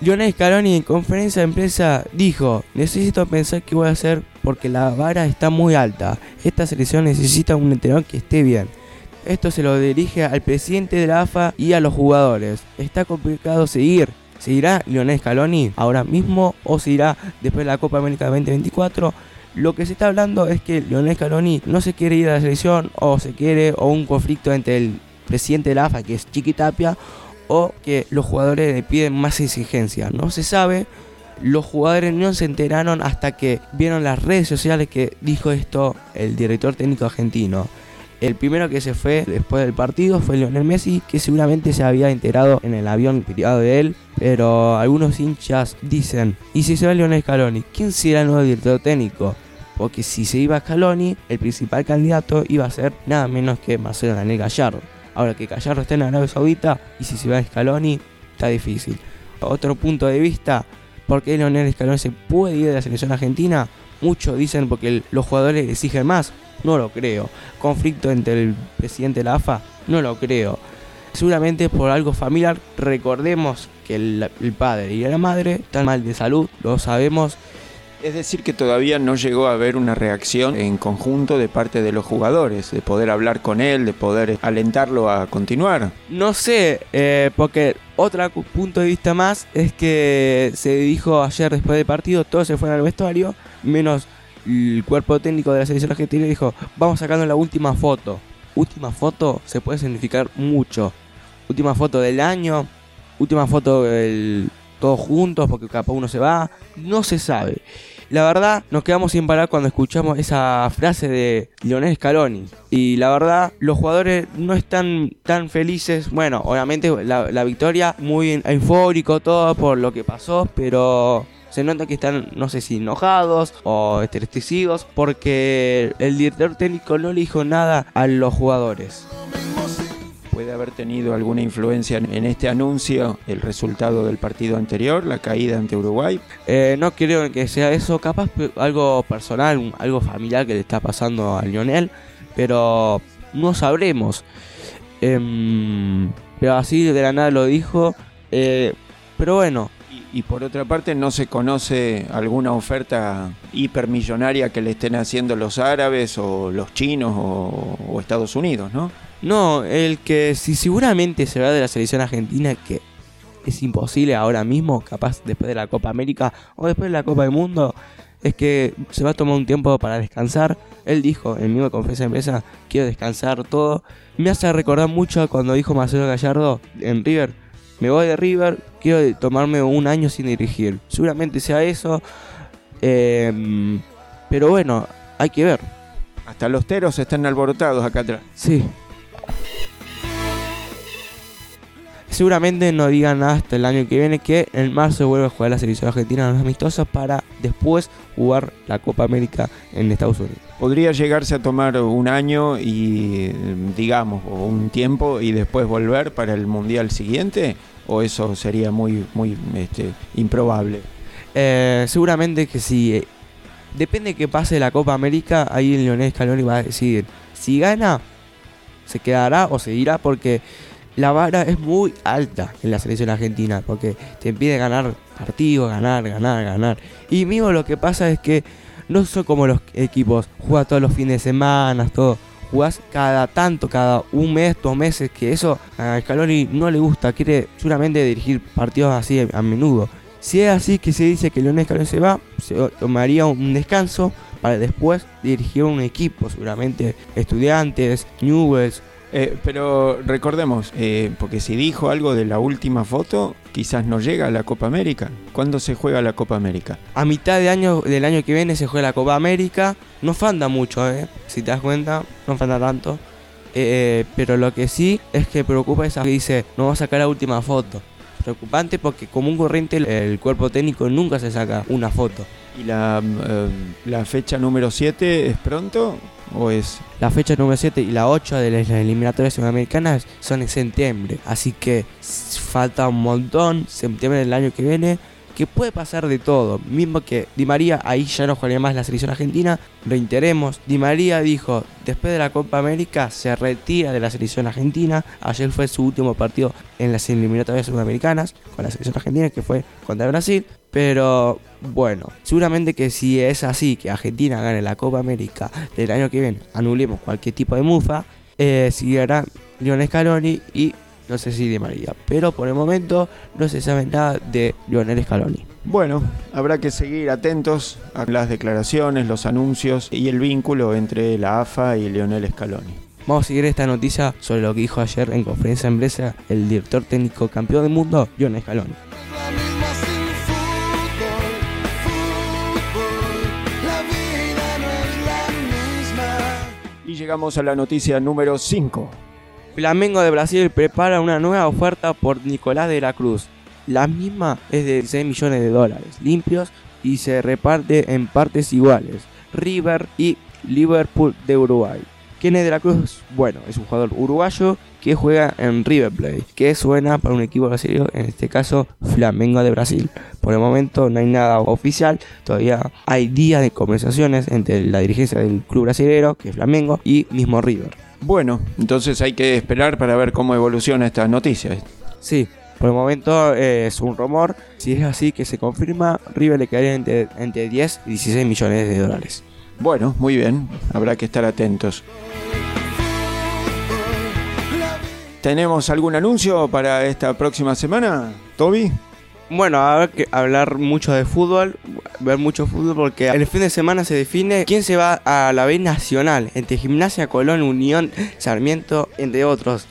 Lionel 0.01 0.34
Scaloni 0.34 0.75
en 0.75 0.82
conferencia 0.82 1.39
de 1.39 1.46
empresa 1.46 2.03
dijo, 2.12 2.65
necesito 2.74 3.25
pensar 3.25 3.62
qué 3.62 3.74
voy 3.74 3.88
a 3.88 3.91
hacer 3.91 4.22
porque 4.43 4.67
la 4.67 4.89
vara 4.89 5.25
está 5.25 5.50
muy 5.50 5.74
alta. 5.74 6.17
Esta 6.43 6.67
selección 6.67 7.05
necesita 7.05 7.55
un 7.55 7.72
entrenador 7.72 8.03
que 8.03 8.17
esté 8.17 8.43
bien. 8.43 8.67
Esto 9.25 9.50
se 9.50 9.63
lo 9.63 9.79
dirige 9.79 10.25
al 10.25 10.41
presidente 10.41 10.98
de 10.98 11.08
la 11.08 11.22
AFA 11.22 11.53
y 11.58 11.72
a 11.72 11.79
los 11.79 11.93
jugadores. 11.93 12.63
Está 12.77 13.05
complicado 13.05 13.65
seguir. 13.65 14.10
¿Seguirá 14.39 14.82
Lionel 14.86 15.20
Scaloni 15.20 15.72
ahora 15.77 16.03
mismo 16.03 16.55
o 16.65 16.79
seguirá 16.79 17.15
después 17.39 17.65
de 17.65 17.72
la 17.72 17.77
Copa 17.77 18.00
América 18.00 18.25
2024? 18.25 19.13
Lo 19.55 19.74
que 19.74 19.86
se 19.86 19.93
está 19.93 20.08
hablando 20.08 20.48
es 20.48 20.62
que 20.62 20.82
Lionel 20.82 21.15
Scaloni 21.15 21.62
no 21.65 21.79
se 21.79 21.93
quiere 21.93 22.17
ir 22.17 22.27
a 22.27 22.34
la 22.34 22.41
selección 22.41 22.91
o 22.96 23.20
se 23.20 23.32
quiere 23.32 23.74
o 23.77 23.88
un 23.88 24.05
conflicto 24.05 24.51
entre 24.51 24.75
el 24.75 25.00
presidente 25.27 25.70
de 25.70 25.75
la 25.75 25.86
AFA 25.86 26.03
que 26.03 26.15
es 26.15 26.29
Chiqui 26.29 26.51
Tapia 26.51 26.98
o 27.47 27.73
que 27.83 28.07
los 28.09 28.25
jugadores 28.25 28.73
le 28.73 28.83
piden 28.83 29.13
más 29.13 29.39
exigencia. 29.39 30.09
No 30.12 30.29
se 30.29 30.43
sabe, 30.43 30.85
Los 31.41 31.65
jugadores 31.65 32.13
no 32.13 32.33
se 32.33 32.45
enteraron 32.45 33.01
hasta 33.01 33.33
que 33.33 33.59
vieron 33.73 34.03
las 34.03 34.21
redes 34.21 34.47
sociales 34.47 34.88
que 34.88 35.17
dijo 35.19 35.51
esto 35.51 35.95
el 36.13 36.35
director 36.35 36.75
técnico 36.75 37.05
argentino. 37.05 37.67
El 38.21 38.35
primero 38.35 38.69
que 38.69 38.79
se 38.79 38.93
fue 38.93 39.25
después 39.27 39.65
del 39.65 39.73
partido 39.73 40.21
fue 40.21 40.38
Lionel 40.38 40.63
Messi, 40.63 41.01
que 41.09 41.19
seguramente 41.19 41.73
se 41.73 41.83
había 41.83 42.09
enterado 42.09 42.62
en 42.63 42.73
el 42.73 42.88
avión 42.88 43.23
privado 43.23 43.59
de 43.59 43.81
él, 43.81 43.95
pero 44.17 44.77
algunos 44.77 45.19
hinchas 45.19 45.75
dicen, 45.81 46.38
¿y 46.53 46.63
si 46.63 46.77
se 46.77 46.88
va 46.88 46.93
Lionel 46.93 47.21
Scaloni? 47.23 47.63
¿Quién 47.73 47.91
será 47.91 48.21
el 48.21 48.27
nuevo 48.27 48.43
director 48.43 48.79
técnico? 48.79 49.35
Porque 49.75 50.03
si 50.03 50.23
se 50.23 50.38
iba 50.38 50.59
Scaloni, 50.59 51.17
el 51.27 51.39
principal 51.39 51.83
candidato 51.83 52.45
iba 52.47 52.63
a 52.63 52.71
ser 52.71 52.93
nada 53.07 53.27
menos 53.27 53.59
que 53.59 53.77
Marcelo 53.77 54.15
Daniel 54.15 54.38
Gallardo. 54.38 54.79
Ahora 55.15 55.36
que 55.36 55.46
Gallardo 55.46 55.82
está 55.82 55.96
en 55.96 56.03
Arabia 56.03 56.27
Saudita 56.27 56.79
y 57.00 57.03
si 57.03 57.17
se 57.17 57.29
va 57.29 57.41
Scaloni, 57.41 58.00
está 58.34 58.48
difícil. 58.48 58.98
Otro 59.39 59.75
punto 59.75 60.08
de 60.08 60.20
vista, 60.20 60.65
¿por 61.08 61.22
qué 61.22 61.38
Lionel 61.38 61.72
Scaloni 61.74 61.98
se 61.98 62.12
puede 62.12 62.55
ir 62.55 62.67
de 62.67 62.74
la 62.74 62.82
selección 62.82 63.12
argentina? 63.12 63.67
Muchos 64.01 64.38
dicen 64.38 64.70
porque 64.70 65.03
los 65.12 65.25
jugadores 65.25 65.70
exigen 65.70 66.05
más. 66.08 66.34
No 66.63 66.77
lo 66.77 66.89
creo. 66.89 67.29
Conflicto 67.60 68.10
entre 68.10 68.43
el 68.43 68.55
presidente 68.77 69.20
de 69.20 69.25
la 69.25 69.36
AFA, 69.36 69.62
no 69.88 70.01
lo 70.01 70.17
creo. 70.17 70.60
Seguramente 71.13 71.70
por 71.70 71.91
algo 71.91 72.13
familiar, 72.13 72.58
recordemos 72.77 73.70
que 73.86 73.96
el, 73.96 74.53
padre 74.58 74.93
y 74.93 75.03
la 75.03 75.17
madre 75.17 75.55
están 75.55 75.86
mal 75.86 76.03
de 76.03 76.13
salud, 76.13 76.50
lo 76.63 76.79
sabemos. 76.79 77.38
Es 78.03 78.13
decir, 78.13 78.43
que 78.43 78.51
todavía 78.51 79.00
no 79.00 79.15
llegó 79.15 79.48
a 79.48 79.53
haber 79.53 79.77
una 79.77 79.95
reacción 79.95 80.57
en 80.57 80.75
conjunto 80.75 81.38
de 81.38 81.48
parte 81.48 81.81
de 81.81 81.93
los 81.93 82.05
jugadores, 82.05 82.72
de 82.72 82.81
poder 82.81 83.10
hablar 83.10 83.41
con 83.41 83.62
él, 83.62 83.86
de 83.86 83.93
poder 83.93 84.38
alentarlo 84.41 85.10
a 85.10 85.27
continuar. 85.27 85.93
No 86.10 86.33
sé, 86.33 86.81
eh, 86.91 87.31
porque 87.38 87.77
otro 87.95 88.29
punto 88.29 88.81
de 88.81 88.88
vista 88.88 89.13
más 89.13 89.48
es 89.53 89.72
que 89.72 90.51
se 90.53 90.75
dijo 90.75 91.24
ayer 91.24 91.50
después 91.50 91.77
del 91.77 91.86
partido, 91.86 92.25
todos 92.25 92.45
se 92.45 92.57
fueron 92.57 92.77
al 92.77 92.83
vestuario, 92.83 93.36
menos 93.63 94.05
el 94.45 94.83
cuerpo 94.86 95.22
técnico 95.22 95.53
de 95.53 95.60
la 95.60 95.65
selección 95.65 95.91
argentina 95.91 96.25
dijo, 96.25 96.53
vamos 96.75 97.00
sacando 97.00 97.25
la 97.25 97.36
última 97.36 97.74
foto. 97.74 98.19
Última 98.53 98.91
foto 98.91 99.41
se 99.45 99.62
puede 99.62 99.79
significar 99.79 100.29
mucho. 100.36 100.91
Última 101.48 101.74
foto 101.74 102.01
del 102.01 102.19
año, 102.19 102.67
última 103.17 103.48
foto 103.48 103.83
del, 103.83 104.50
todos 104.83 105.00
juntos 105.00 105.50
porque 105.50 105.69
capaz 105.69 105.93
uno 105.93 106.10
se 106.10 106.19
va, 106.19 106.51
no 106.75 107.03
se 107.03 107.17
sabe. 107.17 107.62
La 108.10 108.24
verdad, 108.24 108.63
nos 108.72 108.83
quedamos 108.83 109.12
sin 109.12 109.27
parar 109.27 109.50
cuando 109.50 109.67
escuchamos 109.67 110.19
esa 110.19 110.69
frase 110.75 111.07
de 111.07 111.50
Lionel 111.63 111.95
Scaloni. 111.95 112.45
Y 112.69 112.98
la 112.98 113.10
verdad, 113.12 113.53
los 113.60 113.77
jugadores 113.77 114.27
no 114.38 114.53
están 114.53 115.12
tan 115.24 115.50
felices. 115.50 116.12
Bueno, 116.12 116.41
obviamente 116.43 116.91
la, 117.03 117.31
la 117.31 117.43
victoria, 117.43 117.95
muy 117.98 118.41
eufórico 118.45 119.19
todo 119.19 119.55
por 119.55 119.77
lo 119.77 119.93
que 119.93 120.03
pasó, 120.03 120.48
pero 120.55 121.25
se 121.50 121.63
nota 121.63 121.86
que 121.86 121.93
están, 121.93 122.29
no 122.36 122.50
sé 122.50 122.62
si 122.62 122.77
enojados 122.77 123.53
o 123.62 124.01
estrecidos 124.01 124.88
porque 124.95 125.93
el 126.00 126.17
director 126.17 126.55
técnico 126.55 126.98
no 126.98 127.13
le 127.13 127.22
dijo 127.22 127.43
nada 127.43 127.86
a 127.93 128.07
los 128.07 128.33
jugadores. 128.33 129.07
¿Puede 130.33 130.51
haber 130.51 130.71
tenido 130.71 131.13
alguna 131.13 131.41
influencia 131.41 131.97
en 131.97 132.25
este 132.25 132.49
anuncio 132.49 133.19
el 133.27 133.41
resultado 133.41 134.05
del 134.05 134.17
partido 134.17 134.57
anterior, 134.57 135.05
la 135.05 135.19
caída 135.19 135.57
ante 135.57 135.75
Uruguay? 135.75 136.19
Eh, 136.47 136.75
no 136.79 136.91
creo 136.91 137.31
que 137.31 137.47
sea 137.47 137.71
eso, 137.71 137.99
capaz 137.99 138.29
algo 138.55 139.03
personal, 139.03 139.73
algo 139.77 140.01
familiar 140.01 140.47
que 140.47 140.55
le 140.55 140.62
está 140.62 140.79
pasando 140.79 141.38
a 141.38 141.43
Lionel, 141.43 141.91
pero 142.36 143.01
no 143.34 143.53
sabremos. 143.53 144.23
Em, 145.01 146.12
pero 146.39 146.55
así 146.55 146.84
de 146.84 147.01
la 147.01 147.13
nada 147.13 147.29
lo 147.29 147.45
dijo. 147.45 147.95
Eh, 148.31 148.73
pero 149.17 149.36
bueno, 149.36 149.69
y 150.13 150.21
por 150.21 150.43
otra 150.43 150.65
parte 150.65 150.95
no 150.95 151.12
se 151.12 151.27
conoce 151.27 152.08
alguna 152.12 152.53
oferta 152.53 153.31
hipermillonaria 153.51 154.49
que 154.49 154.62
le 154.62 154.71
estén 154.71 154.95
haciendo 154.95 155.36
los 155.36 155.58
árabes 155.58 156.17
o 156.17 156.51
los 156.51 156.73
chinos 156.73 157.13
o, 157.15 157.99
Estados 157.99 158.36
Unidos, 158.36 158.73
¿no? 158.73 158.91
No, 159.23 159.63
el 159.63 159.99
que 159.99 160.36
si 160.36 160.53
seguramente 160.53 161.25
se 161.25 161.39
va 161.39 161.49
de 161.51 161.62
la 161.62 161.69
selección 161.69 162.01
argentina, 162.01 162.55
que 162.55 162.81
es 163.45 163.63
imposible 163.63 164.15
ahora 164.15 164.43
mismo, 164.43 164.81
capaz 164.81 165.21
después 165.23 165.47
de 165.47 165.55
la 165.55 165.67
Copa 165.67 165.89
América 165.89 166.33
o 166.55 166.67
después 166.67 166.88
de 166.89 166.91
la 166.91 167.03
Copa 167.03 167.23
del 167.23 167.31
Mundo, 167.31 167.73
es 168.21 168.36
que 168.36 168.73
se 168.89 169.03
va 169.03 169.12
a 169.12 169.13
tomar 169.13 169.36
un 169.36 169.45
tiempo 169.45 169.79
para 169.79 169.97
descansar. 169.97 170.57
Él 170.86 171.01
dijo 171.01 171.38
en 171.38 171.53
mismo 171.53 171.71
conferencia 171.71 172.03
de 172.03 172.07
empresa, 172.07 172.43
quiero 172.69 172.86
descansar 172.88 173.43
todo. 173.45 173.83
Me 174.17 174.29
hace 174.29 174.51
recordar 174.51 174.89
mucho 174.89 175.27
cuando 175.29 175.53
dijo 175.53 175.73
Marcelo 175.73 176.05
Gallardo 176.05 176.59
en 176.81 177.05
River, 177.05 177.33
me 177.79 177.89
voy 177.89 178.07
de 178.07 178.15
River, 178.15 178.59
quiero 178.81 179.17
tomarme 179.17 179.62
un 179.62 179.88
año 179.88 180.09
sin 180.09 180.27
dirigir. 180.27 180.79
Seguramente 180.89 181.39
sea 181.39 181.63
eso. 181.63 182.01
Em, 182.81 183.81
pero 184.29 184.49
bueno, 184.49 184.88
hay 185.17 185.29
que 185.29 185.43
ver. 185.45 185.59
Hasta 186.25 186.47
los 186.49 186.65
teros 186.65 186.97
están 186.99 187.25
alborotados 187.25 187.83
acá 187.83 188.01
atrás. 188.01 188.21
Sí. 188.36 188.63
Seguramente 192.13 192.71
no 192.71 192.89
digan 192.89 193.19
nada 193.19 193.34
hasta 193.34 193.56
el 193.56 193.65
año 193.65 193.88
que 193.88 193.97
viene 193.97 194.19
que 194.19 194.47
en 194.54 194.71
marzo 194.71 195.08
vuelve 195.08 195.26
a 195.26 195.30
jugar 195.30 195.49
la 195.49 195.58
selección 195.58 195.88
argentina 195.88 196.28
en 196.28 196.34
los 196.34 196.41
amistosos 196.41 196.88
para 196.88 197.23
después 197.41 197.89
jugar 198.15 198.54
la 198.67 198.78
Copa 198.78 199.04
América 199.04 199.49
en 199.71 199.91
Estados 199.91 200.19
Unidos. 200.19 200.38
Podría 200.60 200.91
llegarse 200.91 201.34
a 201.34 201.39
tomar 201.39 201.76
un 201.82 202.08
año 202.08 202.60
y 202.60 203.34
digamos 203.76 204.21
o 204.30 204.45
un 204.45 204.69
tiempo 204.69 205.21
y 205.21 205.32
después 205.32 205.65
volver 205.65 206.13
para 206.13 206.36
el 206.36 206.45
mundial 206.45 206.91
siguiente 206.91 207.56
o 207.88 208.04
eso 208.04 208.36
sería 208.36 208.69
muy 208.69 209.08
muy 209.15 209.36
este, 209.56 209.91
improbable. 210.13 210.82
Eh, 211.34 211.86
seguramente 211.88 212.45
que 212.45 212.60
sí. 212.60 212.95
Eh, 212.95 213.08
depende 213.76 214.13
que 214.13 214.28
pase 214.28 214.60
la 214.60 214.69
Copa 214.69 214.93
América, 214.93 215.47
ahí 215.49 215.73
el 215.73 215.86
Leonel 215.86 216.12
Scaloni 216.12 216.43
va 216.43 216.58
a 216.58 216.63
decidir 216.63 217.06
si 217.34 217.58
gana, 217.58 218.02
se 218.86 218.99
quedará 218.99 219.47
o 219.49 219.58
se 219.58 219.73
irá 219.73 219.97
porque 219.97 220.41
la 220.95 221.12
vara 221.12 221.41
es 221.43 221.60
muy 221.60 221.93
alta 222.03 222.53
en 222.62 222.71
la 222.71 222.79
selección 222.79 223.10
argentina 223.10 223.63
porque 223.65 223.95
te 224.19 224.29
impide 224.29 224.58
ganar 224.58 224.93
partidos, 225.17 225.69
ganar, 225.69 226.08
ganar, 226.08 226.43
ganar. 226.43 226.77
Y 227.10 227.25
mismo 227.25 227.51
lo 227.51 227.65
que 227.65 227.77
pasa 227.77 228.10
es 228.10 228.19
que 228.19 228.43
no 228.89 229.06
son 229.06 229.23
como 229.23 229.47
los 229.47 229.60
equipos, 229.73 230.27
juega 230.39 230.65
todos 230.65 230.82
los 230.82 230.93
fines 230.93 231.15
de 231.15 231.19
semana, 231.19 231.89
todo. 231.89 232.17
Jugás 232.51 232.82
cada 232.91 233.25
tanto, 233.25 233.67
cada 233.67 234.03
un 234.12 234.32
mes, 234.32 234.56
dos 234.62 234.75
meses, 234.75 235.10
que 235.10 235.32
eso 235.32 235.58
a 235.77 235.99
Scaloni 236.01 236.47
no 236.51 236.69
le 236.69 236.77
gusta, 236.77 237.12
quiere 237.12 237.47
seguramente 237.58 238.03
dirigir 238.03 238.39
partidos 238.53 238.93
así 238.93 239.27
a 239.34 239.41
menudo. 239.41 239.89
Si 240.19 240.39
es 240.39 240.51
así 240.51 240.77
que 240.77 240.93
se 240.93 241.03
dice 241.03 241.32
que 241.32 241.41
Leonel 241.41 241.65
Scaloni 241.65 241.88
se 241.88 241.99
va, 241.99 242.19
se 242.39 242.56
tomaría 242.79 243.25
un 243.25 243.56
descanso 243.56 244.13
para 244.39 244.60
después 244.60 245.06
dirigir 245.23 245.63
un 245.63 245.82
equipo, 245.82 246.29
seguramente 246.29 246.95
estudiantes, 247.15 248.06
Newells, 248.21 248.84
eh, 249.15 249.38
pero 249.43 250.02
recordemos, 250.02 250.73
eh, 250.76 251.12
porque 251.19 251.39
si 251.39 251.56
dijo 251.56 251.91
algo 251.91 252.15
de 252.15 252.26
la 252.26 252.39
última 252.39 252.84
foto, 252.84 253.36
quizás 253.52 253.86
no 253.86 253.99
llega 253.99 254.26
a 254.26 254.32
la 254.32 254.41
Copa 254.41 254.65
América. 254.65 255.12
¿Cuándo 255.32 255.60
se 255.60 255.76
juega 255.76 256.02
la 256.02 256.13
Copa 256.13 256.36
América? 256.36 256.80
A 256.95 257.06
mitad 257.06 257.39
de 257.39 257.49
año, 257.49 257.82
del 257.82 258.06
año 258.06 258.23
que 258.23 258.34
viene 258.34 258.56
se 258.56 258.65
juega 258.65 258.88
la 258.88 258.93
Copa 258.93 259.15
América. 259.15 259.76
No 260.02 260.15
falta 260.15 260.47
mucho, 260.47 260.89
¿eh? 260.89 261.08
Si 261.28 261.43
te 261.43 261.52
das 261.52 261.62
cuenta, 261.62 262.04
no 262.26 262.38
falta 262.38 262.60
tanto. 262.60 262.97
Eh, 263.54 264.06
pero 264.15 264.36
lo 264.36 264.52
que 264.52 264.67
sí 264.67 264.99
es 265.13 265.28
que 265.28 265.43
preocupa 265.43 265.86
esa 265.86 266.02
que 266.02 266.10
dice, 266.10 266.43
no 266.58 266.65
va 266.65 266.73
a 266.73 266.76
sacar 266.76 266.99
la 266.99 267.08
última 267.08 267.39
foto. 267.43 267.84
Preocupante 268.23 268.80
porque 268.80 269.06
como 269.06 269.30
un 269.30 269.38
corriente 269.38 269.78
el 269.78 270.19
cuerpo 270.19 270.49
técnico 270.49 270.89
nunca 270.89 271.19
se 271.19 271.30
saca 271.30 271.63
una 271.69 271.91
foto. 271.91 272.26
¿Y 272.60 272.63
la, 272.63 273.02
la 273.86 274.06
fecha 274.06 274.39
número 274.39 274.71
7 274.71 275.28
es 275.28 275.38
pronto? 275.38 275.99
¿O 276.36 276.49
es? 276.49 276.79
La 276.99 277.12
fecha 277.12 277.36
número 277.36 277.57
7 277.57 277.81
y 277.81 277.91
la 277.91 278.07
8 278.07 278.38
de 278.38 278.51
las 278.51 278.69
eliminatorias 278.69 279.33
sudamericanas 279.33 280.07
son 280.19 280.41
en 280.41 280.47
septiembre. 280.47 281.19
Así 281.25 281.51
que 281.51 281.86
falta 282.01 282.88
un 282.88 283.01
montón. 283.01 283.65
Septiembre 283.67 284.19
del 284.19 284.33
año 284.33 284.51
que 284.55 284.63
viene. 284.63 284.99
Que 285.36 285.48
puede 285.48 285.72
pasar 285.72 286.08
de 286.08 286.19
todo. 286.19 286.60
Mismo 286.60 287.02
que 287.02 287.28
Di 287.36 287.46
María 287.46 287.82
ahí 287.84 288.06
ya 288.06 288.28
no 288.28 288.36
jugaría 288.36 288.60
más 288.60 288.76
la 288.76 288.84
selección 288.84 289.12
argentina. 289.12 289.60
Reiteremos. 289.86 290.60
Di 290.67 290.78
María 290.78 291.22
dijo, 291.22 291.63
después 291.86 292.13
de 292.13 292.19
la 292.19 292.32
Copa 292.32 292.60
América 292.60 293.10
se 293.10 293.36
retira 293.36 293.91
de 293.91 294.00
la 294.00 294.10
selección 294.10 294.48
argentina. 294.48 295.04
Ayer 295.22 295.52
fue 295.52 295.67
su 295.67 295.84
último 295.84 296.13
partido 296.13 296.54
en 296.78 296.91
las 296.91 297.10
eliminatorias 297.10 297.65
sudamericanas 297.65 298.36
con 298.56 298.63
la 298.63 298.72
selección 298.72 298.96
argentina 298.96 299.30
que 299.30 299.41
fue 299.41 299.63
contra 299.86 300.08
Brasil. 300.08 300.46
Pero 300.69 301.39
bueno, 301.62 302.08
seguramente 302.24 302.74
que 302.74 302.89
si 302.89 303.19
es 303.19 303.43
así, 303.43 303.76
que 303.76 303.91
Argentina 303.91 304.41
gane 304.41 304.62
la 304.62 304.76
Copa 304.76 305.00
América 305.00 305.52
del 305.78 305.91
año 305.91 306.10
que 306.10 306.19
viene, 306.19 306.39
anulemos 306.54 307.00
cualquier 307.00 307.36
tipo 307.36 307.56
de 307.56 307.62
mufa, 307.62 308.06
eh, 308.39 308.69
seguirá 308.72 309.24
Lionel 309.60 309.88
Scaloni 309.88 310.41
y 310.54 310.74
no 311.09 311.17
sé 311.17 311.31
si 311.31 311.49
de 311.49 311.59
María, 311.59 311.93
pero 312.07 312.31
por 312.31 312.47
el 312.47 312.53
momento 312.53 313.09
no 313.37 313.47
se 313.49 313.61
sabe 313.61 313.85
nada 313.85 314.19
de 314.31 314.55
Lionel 314.67 315.03
Scaloni. 315.03 315.45
Bueno, 315.65 316.03
habrá 316.33 316.57
que 316.57 316.71
seguir 316.71 317.09
atentos 317.09 317.79
a 317.93 318.05
las 318.05 318.29
declaraciones, 318.29 319.07
los 319.07 319.25
anuncios 319.25 319.87
y 319.91 320.09
el 320.09 320.19
vínculo 320.19 320.75
entre 320.75 321.17
la 321.17 321.41
AFA 321.41 321.77
y 321.77 321.89
Lionel 321.89 322.27
Scaloni. 322.29 322.75
Vamos 323.07 323.25
a 323.25 323.27
seguir 323.27 323.45
esta 323.45 323.67
noticia 323.67 324.13
sobre 324.19 324.41
lo 324.41 324.53
que 324.53 324.61
dijo 324.61 324.81
ayer 324.81 325.11
en 325.11 325.23
conferencia 325.23 325.67
en 325.67 325.77
Blesa 325.77 326.15
el 326.29 326.47
director 326.47 326.83
técnico 326.83 327.27
campeón 327.27 327.63
del 327.63 327.71
mundo, 327.71 328.07
Lionel 328.17 328.41
Scaloni. 328.41 328.73
Y 336.85 336.95
llegamos 336.95 337.37
a 337.37 337.43
la 337.43 337.55
noticia 337.55 337.99
número 337.99 338.37
5. 338.37 339.12
Flamengo 339.55 340.01
de 340.01 340.09
Brasil 340.09 340.49
prepara 340.49 340.99
una 340.99 341.19
nueva 341.19 341.47
oferta 341.47 341.93
por 341.93 342.25
Nicolás 342.25 342.69
de 342.69 342.81
la 342.81 342.93
Cruz. 342.93 343.27
La 343.67 343.87
misma 343.87 344.39
es 344.51 344.65
de 344.65 344.81
6 344.83 345.05
millones 345.05 345.41
de 345.41 345.49
dólares 345.49 345.99
limpios 346.01 346.51
y 346.81 346.97
se 346.97 347.21
reparte 347.21 347.93
en 347.93 348.07
partes 348.07 348.51
iguales. 348.51 349.03
River 349.31 349.87
y 349.97 350.17
Liverpool 350.47 351.15
de 351.27 351.37
Uruguay. 351.37 351.81
¿Quién 352.19 352.35
es 352.35 352.45
de 352.45 352.49
la 352.51 352.59
Cruz? 352.59 353.01
Bueno, 353.15 353.41
es 353.47 353.57
un 353.57 353.65
jugador 353.65 353.91
uruguayo 353.95 354.57
que 354.81 354.95
juega 354.95 355.35
en 355.37 355.63
River 355.63 355.91
Plate, 355.91 356.23
que 356.35 356.55
suena 356.55 356.97
para 356.97 357.13
un 357.13 357.21
equipo 357.21 357.47
brasileño, 357.47 357.87
en 357.93 358.05
este 358.05 358.29
caso 358.29 358.67
Flamengo 358.81 359.43
de 359.43 359.51
Brasil. 359.51 359.89
Por 360.19 360.33
el 360.33 360.39
momento 360.39 360.89
no 360.89 360.99
hay 360.99 361.05
nada 361.05 361.39
oficial, 361.39 361.99
todavía 362.23 362.71
hay 362.85 363.07
días 363.07 363.41
de 363.41 363.51
conversaciones 363.51 364.29
entre 364.29 364.65
la 364.65 364.79
dirigencia 364.79 365.19
del 365.19 365.41
club 365.41 365.65
brasileño, 365.65 366.15
que 366.15 366.29
es 366.29 366.35
Flamengo, 366.35 366.79
y 366.83 367.07
mismo 367.11 367.41
River. 367.41 367.71
Bueno, 368.05 368.41
entonces 368.57 369.01
hay 369.01 369.13
que 369.13 369.37
esperar 369.37 369.77
para 369.77 369.95
ver 369.95 370.11
cómo 370.11 370.35
evoluciona 370.35 370.87
esta 370.87 371.07
noticia. 371.07 371.57
Sí, 372.01 372.27
por 372.59 372.67
el 372.67 372.73
momento 372.73 373.33
eh, 373.33 373.67
es 373.67 373.79
un 373.79 373.95
rumor. 373.95 374.35
Si 374.57 374.73
es 374.73 374.83
así 374.83 375.13
que 375.13 375.23
se 375.23 375.37
confirma, 375.37 376.01
River 376.13 376.37
le 376.39 376.47
quedaría 376.47 376.73
entre, 376.73 377.07
entre 377.17 377.47
10 377.47 377.81
y 377.85 377.89
16 377.91 378.27
millones 378.27 378.67
de 378.67 378.77
dólares. 378.77 379.23
Bueno, 379.57 379.95
muy 379.99 380.17
bien, 380.17 380.49
habrá 380.73 380.97
que 380.97 381.05
estar 381.05 381.23
atentos. 381.23 381.81
¿Tenemos 385.21 385.69
algún 385.69 385.95
anuncio 385.95 386.49
para 386.49 386.85
esta 386.85 387.17
próxima 387.17 387.55
semana, 387.55 388.11
Toby? 388.35 388.69
Bueno, 389.36 389.58
habrá 389.58 389.88
que 389.88 390.08
hablar 390.12 390.60
mucho 390.60 390.93
de 390.93 391.06
fútbol, 391.06 391.56
ver 392.00 392.19
mucho 392.19 392.46
fútbol 392.46 392.76
porque 392.76 393.08
el 393.08 393.26
fin 393.26 393.41
de 393.41 393.50
semana 393.50 393.84
se 393.84 393.96
define 393.96 394.46
quién 394.46 394.62
se 394.62 394.78
va 394.78 395.02
a 395.06 395.34
la 395.34 395.46
B 395.48 395.58
Nacional 395.58 396.30
entre 396.36 396.56
Gimnasia, 396.56 397.08
Colón, 397.08 397.41
Unión, 397.41 397.91
Sarmiento, 398.19 398.89
entre 399.00 399.26
otros. 399.26 399.65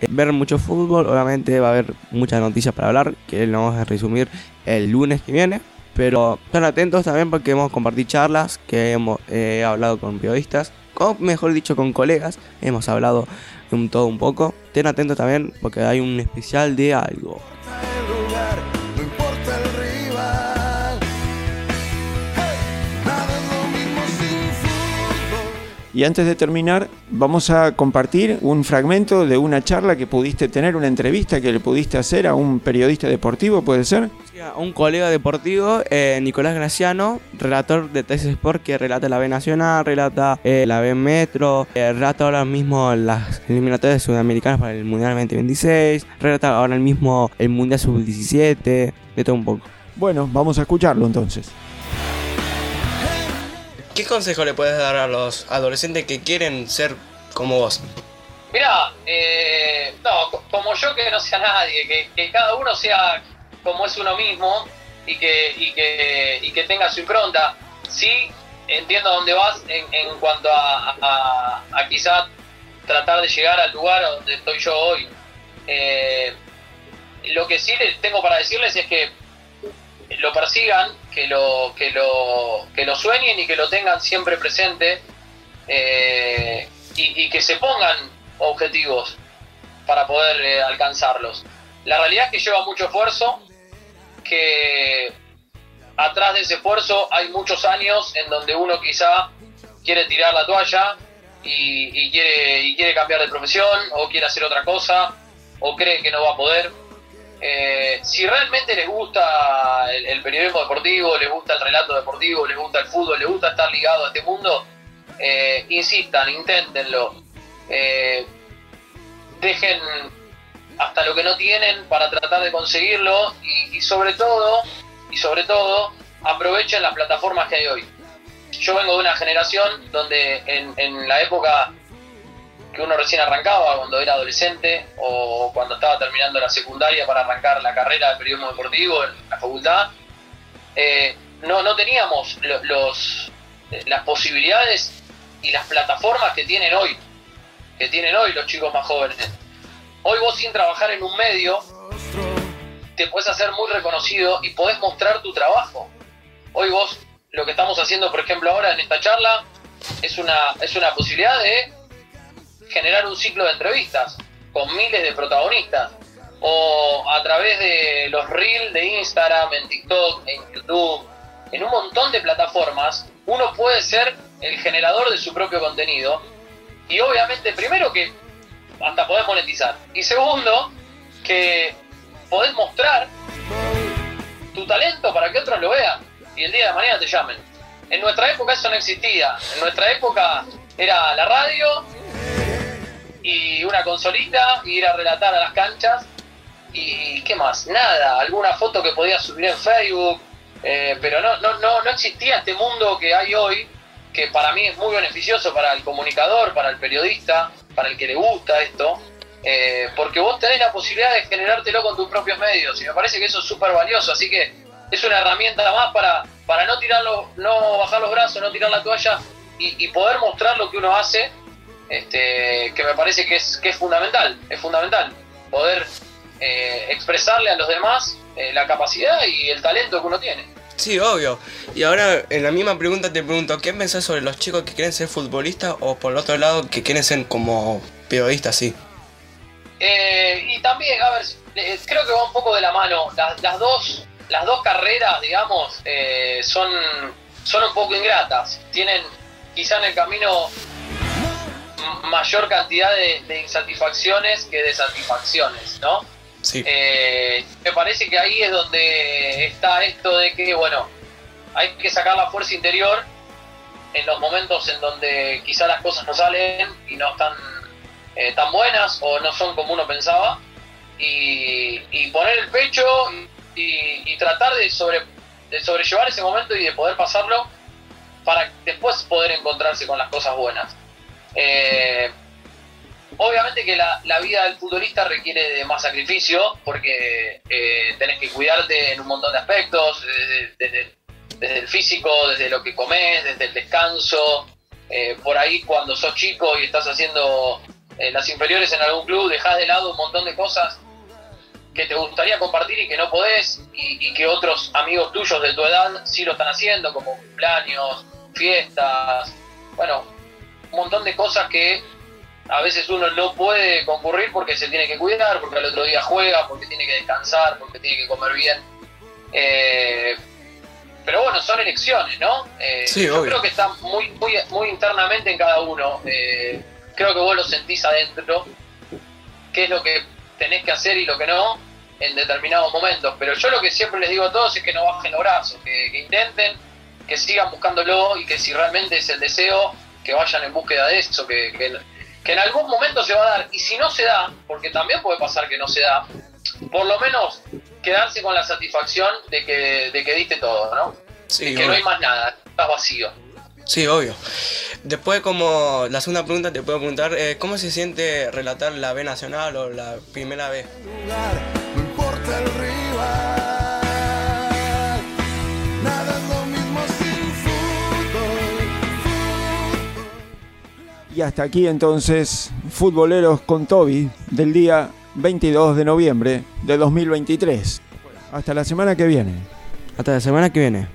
Eh, 0.00 0.06
ver 0.10 0.32
mucho 0.32 0.58
fútbol, 0.58 1.06
obviamente 1.06 1.60
va 1.60 1.68
a 1.68 1.70
haber 1.70 1.94
muchas 2.10 2.40
noticias 2.40 2.74
para 2.74 2.88
hablar, 2.88 3.14
que 3.28 3.46
lo 3.46 3.62
vamos 3.62 3.76
a 3.76 3.84
resumir 3.84 4.26
el 4.66 4.90
lunes 4.90 5.22
que 5.22 5.30
viene. 5.30 5.60
Pero 5.94 6.40
estén 6.46 6.64
atentos 6.64 7.04
también 7.04 7.30
porque 7.30 7.52
hemos 7.52 7.70
compartido 7.70 8.08
charlas, 8.08 8.58
que 8.66 8.90
hemos 8.90 9.20
hablado 9.64 10.00
con 10.00 10.18
periodistas, 10.18 10.72
o 10.96 11.14
mejor 11.20 11.52
dicho 11.52 11.76
con 11.76 11.92
colegas, 11.92 12.40
hemos 12.60 12.88
hablado 12.88 13.28
un 13.70 13.90
todo 13.90 14.06
un 14.06 14.18
poco. 14.18 14.56
Estén 14.66 14.88
atentos 14.88 15.16
también 15.16 15.52
porque 15.62 15.82
hay 15.82 16.00
un 16.00 16.18
especial 16.18 16.74
de 16.74 16.94
algo. 16.94 17.40
Y 25.94 26.02
antes 26.02 26.26
de 26.26 26.34
terminar, 26.34 26.88
vamos 27.08 27.50
a 27.50 27.70
compartir 27.70 28.38
un 28.42 28.64
fragmento 28.64 29.24
de 29.28 29.38
una 29.38 29.62
charla 29.62 29.94
que 29.94 30.08
pudiste 30.08 30.48
tener, 30.48 30.74
una 30.74 30.88
entrevista 30.88 31.40
que 31.40 31.52
le 31.52 31.60
pudiste 31.60 31.96
hacer 31.96 32.26
a 32.26 32.34
un 32.34 32.58
periodista 32.58 33.06
deportivo, 33.06 33.62
¿puede 33.62 33.84
ser? 33.84 34.10
Sí, 34.32 34.40
a 34.40 34.54
Un 34.56 34.72
colega 34.72 35.08
deportivo, 35.08 35.82
eh, 35.90 36.18
Nicolás 36.20 36.56
Graciano, 36.56 37.20
relator 37.38 37.92
de 37.92 38.02
Texas 38.02 38.32
Sport, 38.32 38.64
que 38.64 38.76
relata 38.76 39.08
la 39.08 39.18
B 39.18 39.28
Nacional, 39.28 39.84
relata 39.84 40.40
eh, 40.42 40.64
la 40.66 40.80
B 40.80 40.96
Metro, 40.96 41.68
eh, 41.76 41.92
relata 41.92 42.24
ahora 42.24 42.44
mismo 42.44 42.92
las 42.96 43.40
eliminatorias 43.48 44.02
sudamericanas 44.02 44.58
para 44.58 44.74
el 44.74 44.84
Mundial 44.84 45.12
2026, 45.12 46.08
relata 46.18 46.56
ahora 46.56 46.76
mismo 46.76 47.30
el 47.38 47.50
Mundial 47.50 47.78
Sub-17, 47.78 48.92
de 49.14 49.24
todo 49.24 49.36
un 49.36 49.44
poco. 49.44 49.60
Bueno, 49.94 50.28
vamos 50.32 50.58
a 50.58 50.62
escucharlo 50.62 51.06
entonces. 51.06 51.52
¿Qué 53.94 54.04
consejo 54.04 54.44
le 54.44 54.54
puedes 54.54 54.76
dar 54.76 54.96
a 54.96 55.06
los 55.06 55.46
adolescentes 55.50 56.04
que 56.06 56.20
quieren 56.22 56.68
ser 56.68 56.96
como 57.32 57.58
vos? 57.60 57.80
Mirá, 58.52 58.92
eh, 59.06 59.94
no, 60.02 60.30
co- 60.30 60.44
como 60.50 60.74
yo 60.74 60.94
que 60.94 61.10
no 61.10 61.20
sea 61.20 61.38
nadie, 61.38 62.10
que, 62.16 62.30
cada 62.32 62.54
uno 62.56 62.74
sea 62.74 63.22
como 63.62 63.86
es 63.86 63.96
uno 63.96 64.16
mismo 64.16 64.66
y 65.06 65.16
que, 65.18 65.52
y 65.56 65.72
que, 65.72 66.38
y 66.42 66.52
que 66.52 66.64
tenga 66.64 66.90
su 66.90 67.00
impronta. 67.00 67.56
Sí, 67.88 68.30
entiendo 68.68 69.10
dónde 69.10 69.32
vas 69.32 69.62
en, 69.68 69.86
en 69.92 70.18
cuanto 70.18 70.50
a, 70.52 70.96
a, 71.00 71.62
a 71.72 71.88
quizá 71.88 72.28
tratar 72.86 73.20
de 73.20 73.28
llegar 73.28 73.58
al 73.60 73.72
lugar 73.72 74.02
donde 74.02 74.34
estoy 74.34 74.58
yo 74.58 74.76
hoy. 74.76 75.08
Eh, 75.66 76.34
lo 77.28 77.46
que 77.46 77.58
sí 77.58 77.72
les 77.78 78.00
tengo 78.00 78.20
para 78.22 78.36
decirles 78.38 78.74
es 78.76 78.86
que 78.86 79.10
lo 80.18 80.32
persigan, 80.32 80.96
que 81.12 81.26
lo, 81.26 81.74
que 81.76 81.90
lo, 81.90 82.66
que 82.74 82.84
lo 82.84 82.96
sueñen 82.96 83.38
y 83.38 83.46
que 83.46 83.56
lo 83.56 83.68
tengan 83.68 84.00
siempre 84.00 84.36
presente 84.36 85.02
eh, 85.68 86.68
y, 86.96 87.24
y 87.24 87.30
que 87.30 87.40
se 87.40 87.56
pongan 87.56 87.96
objetivos 88.38 89.16
para 89.86 90.06
poder 90.06 90.40
eh, 90.40 90.62
alcanzarlos. 90.62 91.44
La 91.84 91.98
realidad 91.98 92.26
es 92.26 92.32
que 92.32 92.38
lleva 92.38 92.64
mucho 92.64 92.86
esfuerzo, 92.86 93.40
que 94.24 95.12
atrás 95.96 96.34
de 96.34 96.40
ese 96.40 96.54
esfuerzo 96.54 97.08
hay 97.10 97.28
muchos 97.28 97.64
años 97.64 98.14
en 98.16 98.28
donde 98.30 98.54
uno 98.54 98.80
quizá 98.80 99.30
quiere 99.84 100.06
tirar 100.06 100.32
la 100.32 100.46
toalla 100.46 100.96
y, 101.42 102.06
y 102.06 102.10
quiere, 102.10 102.60
y 102.62 102.76
quiere 102.76 102.94
cambiar 102.94 103.20
de 103.20 103.28
profesión 103.28 103.80
o 103.92 104.08
quiere 104.08 104.26
hacer 104.26 104.42
otra 104.44 104.64
cosa 104.64 105.14
o 105.60 105.76
cree 105.76 106.02
que 106.02 106.10
no 106.10 106.22
va 106.22 106.32
a 106.32 106.36
poder. 106.36 106.72
Eh, 107.46 108.00
si 108.02 108.26
realmente 108.26 108.74
les 108.74 108.88
gusta 108.88 109.94
el, 109.94 110.22
periodismo 110.22 110.60
deportivo, 110.60 111.18
les 111.18 111.28
gusta 111.28 111.52
el 111.52 111.60
relato 111.60 111.94
deportivo, 111.94 112.46
les 112.46 112.56
gusta 112.56 112.80
el 112.80 112.86
fútbol, 112.86 113.18
les 113.18 113.28
gusta 113.28 113.50
estar 113.50 113.70
ligado 113.70 114.06
a 114.06 114.08
este 114.08 114.22
mundo, 114.22 114.66
eh, 115.18 115.66
insistan, 115.68 116.30
inténtenlo. 116.30 117.22
Eh, 117.68 118.24
dejen 119.42 119.78
hasta 120.78 121.04
lo 121.04 121.14
que 121.14 121.22
no 121.22 121.36
tienen 121.36 121.84
para 121.84 122.08
tratar 122.08 122.42
de 122.42 122.50
conseguirlo 122.50 123.34
y, 123.42 123.78
sobre 123.82 124.14
todo, 124.14 124.62
y 125.10 125.18
sobre 125.18 125.44
todo, 125.44 125.92
aprovechen 126.22 126.80
las 126.80 126.94
plataformas 126.94 127.46
que 127.50 127.56
hay 127.56 127.66
hoy. 127.66 127.84
Yo 128.52 128.74
vengo 128.74 128.94
de 128.94 129.00
una 129.00 129.16
generación 129.16 129.92
donde 129.92 130.42
en 130.46 131.06
la 131.06 131.20
época 131.20 131.74
que 132.74 132.82
uno 132.82 132.96
recién 132.96 133.20
arrancaba, 133.20 133.76
cuando 133.78 134.00
era 134.00 134.14
adolescente 134.14 134.86
o 134.98 135.50
cuando 135.54 135.74
estaba 135.76 135.98
terminando 135.98 136.40
la 136.40 136.48
secundaria 136.48 137.06
para 137.06 137.20
arrancar 137.20 137.62
la 137.62 137.74
carrera 137.74 138.12
de 138.12 138.16
periodismo 138.18 138.48
deportivo 138.50 139.04
en 139.04 139.30
la 139.30 139.38
facultad, 139.38 139.90
eh, 140.76 141.16
no, 141.42 141.62
no 141.62 141.76
teníamos 141.76 142.36
lo- 142.42 142.64
los, 142.64 143.30
las 143.86 144.02
posibilidades 144.04 145.02
y 145.42 145.50
las 145.50 145.66
plataformas 145.66 146.32
que 146.34 146.44
tienen 146.44 146.74
hoy, 146.74 146.96
que 147.78 147.88
tienen 147.88 148.14
hoy 148.16 148.32
los 148.32 148.46
chicos 148.46 148.72
más 148.72 148.86
jóvenes. 148.86 149.16
Hoy 150.02 150.18
vos 150.18 150.36
sin 150.36 150.52
trabajar 150.52 150.90
en 150.90 151.02
un 151.02 151.16
medio, 151.16 151.60
te 152.96 153.06
puedes 153.08 153.28
hacer 153.28 153.50
muy 153.52 153.70
reconocido 153.70 154.40
y 154.42 154.50
podés 154.50 154.78
mostrar 154.78 155.20
tu 155.22 155.32
trabajo. 155.32 155.88
Hoy 156.52 156.70
vos, 156.70 156.98
lo 157.32 157.44
que 157.44 157.50
estamos 157.52 157.78
haciendo, 157.78 158.10
por 158.10 158.20
ejemplo, 158.20 158.50
ahora 158.50 158.72
en 158.72 158.80
esta 158.80 159.00
charla, 159.00 159.44
es 160.02 160.16
una, 160.18 160.36
es 160.60 160.74
una 160.76 160.94
posibilidad 160.94 161.40
de 161.42 161.72
generar 162.68 163.06
un 163.06 163.16
ciclo 163.16 163.44
de 163.44 163.52
entrevistas 163.52 164.16
con 164.52 164.74
miles 164.76 165.02
de 165.02 165.12
protagonistas. 165.12 165.92
O 166.40 167.04
a 167.10 167.22
través 167.22 167.58
de 167.58 168.08
los 168.10 168.28
reels 168.28 168.72
de 168.72 168.84
Instagram, 168.84 169.52
en 169.54 169.68
TikTok, 169.68 170.22
en 170.26 170.52
YouTube, 170.52 171.08
en 171.52 171.64
un 171.64 171.70
montón 171.70 172.12
de 172.12 172.20
plataformas, 172.20 173.06
uno 173.26 173.54
puede 173.54 173.80
ser 173.80 174.14
el 174.40 174.58
generador 174.58 175.10
de 175.10 175.16
su 175.16 175.32
propio 175.32 175.60
contenido. 175.60 176.20
Y 176.88 177.00
obviamente, 177.00 177.52
primero 177.54 177.92
que 177.92 178.12
hasta 178.80 179.06
podés 179.06 179.26
monetizar. 179.26 179.76
Y 179.94 180.02
segundo, 180.02 180.70
que 181.24 181.74
podés 182.28 182.52
mostrar 182.52 183.08
tu 184.54 184.66
talento 184.66 185.12
para 185.14 185.32
que 185.32 185.38
otros 185.38 185.60
lo 185.60 185.70
vean 185.70 186.00
y 186.36 186.44
el 186.44 186.52
día 186.52 186.68
de 186.68 186.72
mañana 186.74 186.98
te 186.98 187.06
llamen. 187.06 187.36
En 187.90 188.00
nuestra 188.00 188.32
época 188.32 188.52
eso 188.52 188.68
no 188.68 188.74
existía. 188.74 189.36
En 189.54 189.60
nuestra 189.60 189.92
época 189.92 190.44
era 190.76 191.14
la 191.14 191.26
radio 191.26 191.84
y 193.24 193.64
una 193.64 193.82
consolita, 193.82 194.60
y 194.64 194.78
ir 194.78 194.86
a 194.86 194.92
relatar 194.92 195.34
a 195.34 195.40
las 195.40 195.52
canchas. 195.54 196.06
¿Y 196.74 197.24
qué 197.24 197.34
más? 197.34 197.66
Nada, 197.66 198.20
alguna 198.20 198.52
foto 198.54 198.82
que 198.82 198.92
podías 198.92 199.24
subir 199.24 199.46
en 199.46 199.56
Facebook, 199.56 200.20
eh, 200.62 200.98
pero 201.00 201.22
no, 201.22 201.38
no, 201.38 201.58
no, 201.58 201.82
no 201.82 201.90
existía 201.90 202.38
este 202.38 202.52
mundo 202.52 202.98
que 202.98 203.14
hay 203.14 203.34
hoy, 203.34 203.66
que 204.12 204.26
para 204.28 204.52
mí 204.52 204.66
es 204.66 204.76
muy 204.76 204.94
beneficioso 204.94 205.54
para 205.54 205.72
el 205.72 205.82
comunicador, 205.82 206.52
para 206.52 206.68
el 206.68 206.78
periodista, 206.78 207.50
para 207.74 207.88
el 207.88 207.96
que 207.96 208.08
le 208.08 208.14
gusta 208.14 208.60
esto, 208.60 209.00
eh, 209.42 209.88
porque 209.96 210.20
vos 210.20 210.38
tenés 210.38 210.58
la 210.58 210.70
posibilidad 210.70 211.14
de 211.14 211.22
generártelo 211.22 211.82
con 211.82 211.96
tus 211.96 212.08
propios 212.10 212.38
medios, 212.38 212.80
y 212.82 212.84
me 212.84 212.92
parece 212.92 213.18
que 213.18 213.24
eso 213.24 213.38
es 213.38 213.46
súper 213.46 213.72
valioso, 213.72 214.12
así 214.12 214.28
que 214.28 214.52
es 214.90 215.02
una 215.02 215.20
herramienta 215.20 215.72
más 215.72 215.94
para, 215.94 216.24
para 216.44 216.66
no 216.66 216.78
tirarlo, 216.78 217.30
no 217.36 217.78
bajar 217.78 218.02
los 218.02 218.10
brazos, 218.10 218.42
no 218.42 218.50
tirar 218.52 218.70
la 218.70 218.82
toalla 218.82 219.18
y 219.58 219.88
poder 219.88 220.18
mostrar 220.18 220.58
lo 220.58 220.70
que 220.70 220.76
uno 220.76 220.94
hace, 220.94 221.32
este, 221.88 222.72
que 222.74 222.84
me 222.84 222.94
parece 222.94 223.26
que 223.26 223.36
es, 223.36 223.58
que 223.58 223.70
es 223.70 223.76
fundamental, 223.76 224.38
es 224.48 224.60
fundamental, 224.60 225.12
poder 225.50 225.86
eh, 226.40 226.86
expresarle 226.90 227.50
a 227.50 227.56
los 227.56 227.68
demás 227.68 228.16
eh, 228.36 228.52
la 228.52 228.66
capacidad 228.66 229.24
y 229.26 229.50
el 229.50 229.62
talento 229.62 230.00
que 230.00 230.06
uno 230.06 230.18
tiene. 230.18 230.54
Sí, 230.76 230.98
obvio. 230.98 231.38
Y 231.74 231.84
ahora 231.84 232.24
en 232.30 232.42
la 232.42 232.50
misma 232.50 232.76
pregunta 232.78 233.12
te 233.12 233.22
pregunto, 233.22 233.58
¿qué 233.58 233.72
pensás 233.72 234.04
sobre 234.04 234.22
los 234.22 234.38
chicos 234.38 234.64
que 234.64 234.74
quieren 234.74 234.92
ser 234.92 235.08
futbolistas 235.08 235.76
o 235.80 235.96
por 235.96 236.12
el 236.12 236.18
otro 236.18 236.36
lado 236.36 236.68
que 236.68 236.82
quieren 236.82 237.04
ser 237.04 237.26
como 237.26 237.80
periodistas, 238.08 238.56
sí? 238.56 238.74
Eh, 239.78 240.44
y 240.48 240.62
también, 240.62 241.00
a 241.02 241.10
ver, 241.10 241.24
eh, 241.54 241.78
creo 241.86 242.04
que 242.06 242.12
va 242.12 242.24
un 242.24 242.32
poco 242.32 242.54
de 242.54 242.60
la 242.60 242.72
mano. 242.72 243.08
Las, 243.16 243.40
las 243.42 243.58
dos, 243.58 244.06
las 244.28 244.44
dos 244.44 244.62
carreras, 244.62 245.20
digamos, 245.20 245.80
eh, 245.84 246.40
son, 246.42 246.70
son 247.44 247.64
un 247.64 247.74
poco 247.74 247.94
ingratas. 247.94 248.60
Tienen 248.72 249.02
quizá 249.54 249.78
en 249.78 249.84
el 249.84 249.94
camino 249.94 250.50
mayor 252.04 252.48
cantidad 252.48 252.94
de, 252.94 253.22
de 253.26 253.42
insatisfacciones 253.42 254.44
que 254.46 254.62
de 254.62 254.72
satisfacciones, 254.72 255.80
¿no? 255.80 256.04
Sí. 256.42 256.62
Eh, 256.66 257.44
me 257.62 257.72
parece 257.72 258.08
que 258.08 258.18
ahí 258.18 258.42
es 258.42 258.50
donde 258.50 259.46
está 259.46 259.82
esto 259.84 260.18
de 260.18 260.34
que, 260.34 260.54
bueno, 260.54 260.88
hay 261.54 261.70
que 261.76 261.88
sacar 261.88 262.16
la 262.16 262.30
fuerza 262.30 262.54
interior 262.54 263.02
en 263.94 264.06
los 264.06 264.20
momentos 264.20 264.68
en 264.68 264.80
donde 264.80 265.42
quizá 265.44 265.66
las 265.66 265.80
cosas 265.80 266.06
no 266.06 266.12
salen 266.12 266.68
y 266.88 266.96
no 266.96 267.12
están 267.12 267.32
eh, 268.16 268.32
tan 268.34 268.52
buenas 268.52 268.98
o 269.00 269.20
no 269.20 269.32
son 269.32 269.54
como 269.54 269.72
uno 269.72 269.86
pensaba 269.86 270.38
y, 270.98 271.80
y 271.90 272.10
poner 272.10 272.38
el 272.38 272.48
pecho 272.48 272.84
y, 273.54 274.12
y 274.12 274.18
tratar 274.18 274.54
de, 274.54 274.68
sobre, 274.68 275.02
de 275.50 275.60
sobrellevar 275.60 276.08
ese 276.08 276.22
momento 276.22 276.54
y 276.54 276.64
de 276.64 276.72
poder 276.72 276.96
pasarlo 276.96 277.46
para 278.24 278.50
después 278.64 279.02
poder 279.04 279.32
encontrarse 279.32 279.86
con 279.86 279.98
las 279.98 280.08
cosas 280.08 280.36
buenas. 280.36 280.74
Eh, 281.34 282.10
obviamente 283.16 283.64
que 283.64 283.76
la, 283.76 284.20
vida 284.20 284.44
del 284.44 284.56
futbolista 284.56 285.04
requiere 285.04 285.50
de 285.50 285.64
más 285.64 285.82
sacrificio 285.82 286.58
porque 286.64 287.42
eh, 287.48 287.94
tenés 287.98 288.18
que 288.18 288.30
cuidarte 288.30 288.92
en 288.92 289.00
un 289.00 289.06
montón 289.06 289.32
de 289.32 289.38
aspectos, 289.38 290.04
desde 290.58 290.94
el 291.40 291.68
físico, 291.68 292.28
desde 292.28 292.48
lo 292.48 292.62
que 292.62 292.74
comes, 292.74 293.24
desde 293.24 293.46
el 293.46 293.54
descanso. 293.54 294.46
Eh, 294.90 295.16
por 295.22 295.36
ahí 295.36 295.62
cuando 295.62 295.96
sos 295.96 296.14
chico 296.14 296.58
y 296.58 296.64
estás 296.64 296.86
haciendo 296.86 297.60
eh, 297.98 298.10
las 298.10 298.28
inferiores 298.28 298.72
en 298.72 298.82
algún 298.82 299.06
club, 299.06 299.30
dejás 299.30 299.56
de 299.56 299.66
lado 299.66 299.92
un 299.92 299.96
montón 299.96 300.24
de 300.24 300.34
cosas 300.34 300.78
que 301.74 301.86
te 301.86 301.94
gustaría 301.94 302.38
compartir 302.38 302.78
y 302.78 302.86
que 302.86 302.96
no 302.96 303.10
podés, 303.10 303.60
y, 303.72 304.08
y 304.08 304.14
que 304.14 304.26
otros 304.26 304.70
amigos 304.74 305.10
tuyos 305.12 305.42
de 305.42 305.54
tu 305.54 305.64
edad 305.64 306.04
sí 306.04 306.24
lo 306.24 306.32
están 306.32 306.48
haciendo, 306.48 306.92
como 306.92 307.16
cumpleaños, 307.16 308.04
fiestas, 308.34 309.34
bueno, 309.74 310.04
un 310.74 310.80
montón 310.80 311.04
de 311.04 311.14
cosas 311.14 311.48
que 311.48 311.82
a 312.48 312.60
veces 312.60 312.88
uno 312.90 313.08
no 313.12 313.32
puede 313.34 313.84
concurrir 313.86 314.30
porque 314.32 314.56
se 314.56 314.68
tiene 314.68 314.86
que 314.86 314.98
cuidar, 314.98 315.40
porque 315.40 315.58
al 315.58 315.64
otro 315.66 315.84
día 315.84 316.02
juega, 316.02 316.46
porque 316.48 316.66
tiene 316.66 316.84
que 316.84 316.94
descansar, 316.94 317.58
porque 317.58 317.78
tiene 317.78 317.96
que 317.98 318.08
comer 318.08 318.32
bien. 318.34 318.58
Eh, 319.32 320.16
pero 321.04 321.22
bueno, 321.22 321.40
son 321.40 321.60
elecciones, 321.60 322.18
¿no? 322.18 322.46
Eh, 322.58 322.84
Sí, 322.86 323.06
yo 323.06 323.20
obvio. 323.20 323.30
creo 323.30 323.42
que 323.42 323.48
está 323.48 323.68
muy, 323.80 324.08
muy, 324.10 324.34
muy 324.50 324.68
internamente 324.68 325.30
en 325.30 325.38
cada 325.38 325.60
uno. 325.60 326.00
Eh, 326.04 326.62
creo 326.96 327.14
que 327.14 327.20
vos 327.20 327.36
lo 327.36 327.44
sentís 327.44 327.84
adentro, 327.84 328.46
qué 329.52 329.64
es 329.64 329.70
lo 329.70 329.82
que 329.82 330.02
tenés 330.38 330.64
que 330.64 330.72
hacer 330.72 330.96
y 330.96 331.06
lo 331.06 331.16
que 331.16 331.26
no 331.26 331.58
en 332.00 332.14
determinados 332.16 332.72
momentos. 332.72 333.14
Pero 333.18 333.34
yo 333.34 333.48
lo 333.50 333.60
que 333.60 333.70
siempre 333.70 334.00
les 334.00 334.10
digo 334.10 334.24
a 334.24 334.32
todos 334.32 334.56
es 334.56 334.62
que 334.62 334.72
no 334.72 334.84
bajen 334.84 335.12
los 335.12 335.20
brazos, 335.20 335.60
que, 335.64 335.90
que 335.92 336.00
intenten, 336.00 336.56
que 337.06 337.16
sigan 337.16 337.50
buscándolo 337.50 338.16
y 338.16 338.26
que 338.26 338.38
si 338.38 338.52
realmente 338.52 338.96
es 338.98 339.08
el 339.08 339.20
deseo, 339.20 339.74
que 340.04 340.14
vayan 340.14 340.44
en 340.44 340.52
búsqueda 340.52 340.86
de 340.88 340.98
eso, 340.98 341.26
que, 341.26 341.52
que, 341.56 341.76
que 342.22 342.32
en 342.32 342.38
algún 342.38 342.68
momento 342.68 343.02
se 343.02 343.14
va 343.14 343.22
a 343.22 343.38
dar. 343.38 343.48
Y 343.50 343.58
si 343.58 343.76
no 343.76 343.90
se 343.90 344.04
da, 344.04 344.32
porque 344.46 344.70
también 344.70 345.02
puede 345.02 345.18
pasar 345.18 345.48
que 345.48 345.58
no 345.58 345.66
se 345.66 345.80
da, 345.80 346.06
por 346.70 346.86
lo 346.86 346.98
menos 347.00 347.42
quedarse 347.82 348.22
con 348.22 348.34
la 348.34 348.44
satisfacción 348.44 349.08
de 349.30 349.44
que, 349.44 349.90
de 349.92 350.04
que 350.04 350.14
diste 350.14 350.36
todo, 350.36 350.74
¿no? 350.74 350.94
Sí, 351.26 351.46
De 351.46 351.54
que 351.54 351.66
no 351.66 351.72
hay 351.72 351.82
más 351.82 352.00
nada, 352.00 352.36
estás 352.46 352.68
vacío. 352.68 353.10
Sí, 353.64 353.86
obvio. 353.86 354.14
Después, 354.82 355.20
como 355.22 355.86
la 355.90 356.00
segunda 356.00 356.24
pregunta, 356.24 356.52
te 356.52 356.62
puedo 356.62 356.78
preguntar, 356.78 357.14
eh, 357.14 357.38
¿cómo 357.38 357.56
se 357.56 357.70
siente 357.70 358.30
relatar 358.30 358.72
la 358.72 358.92
B 358.92 359.04
Nacional 359.04 359.56
o 359.56 359.70
la 359.70 359.96
primera 360.12 360.50
B? 360.50 360.66
lugar, 361.04 361.40
no 361.74 361.82
importa 361.82 362.38
el 362.38 362.54
rival. 362.54 363.43
Y 371.14 371.22
hasta 371.22 371.44
aquí 371.44 371.68
entonces, 371.68 372.50
Futboleros 372.70 373.40
con 373.42 373.66
Toby 373.66 374.10
del 374.32 374.52
día 374.52 374.90
22 375.14 375.76
de 375.76 375.84
noviembre 375.84 376.42
de 376.64 376.76
2023. 376.76 377.80
Hasta 378.32 378.52
la 378.52 378.64
semana 378.64 378.96
que 378.96 379.06
viene. 379.06 379.32
Hasta 379.96 380.14
la 380.14 380.20
semana 380.20 380.50
que 380.50 380.58
viene. 380.58 380.88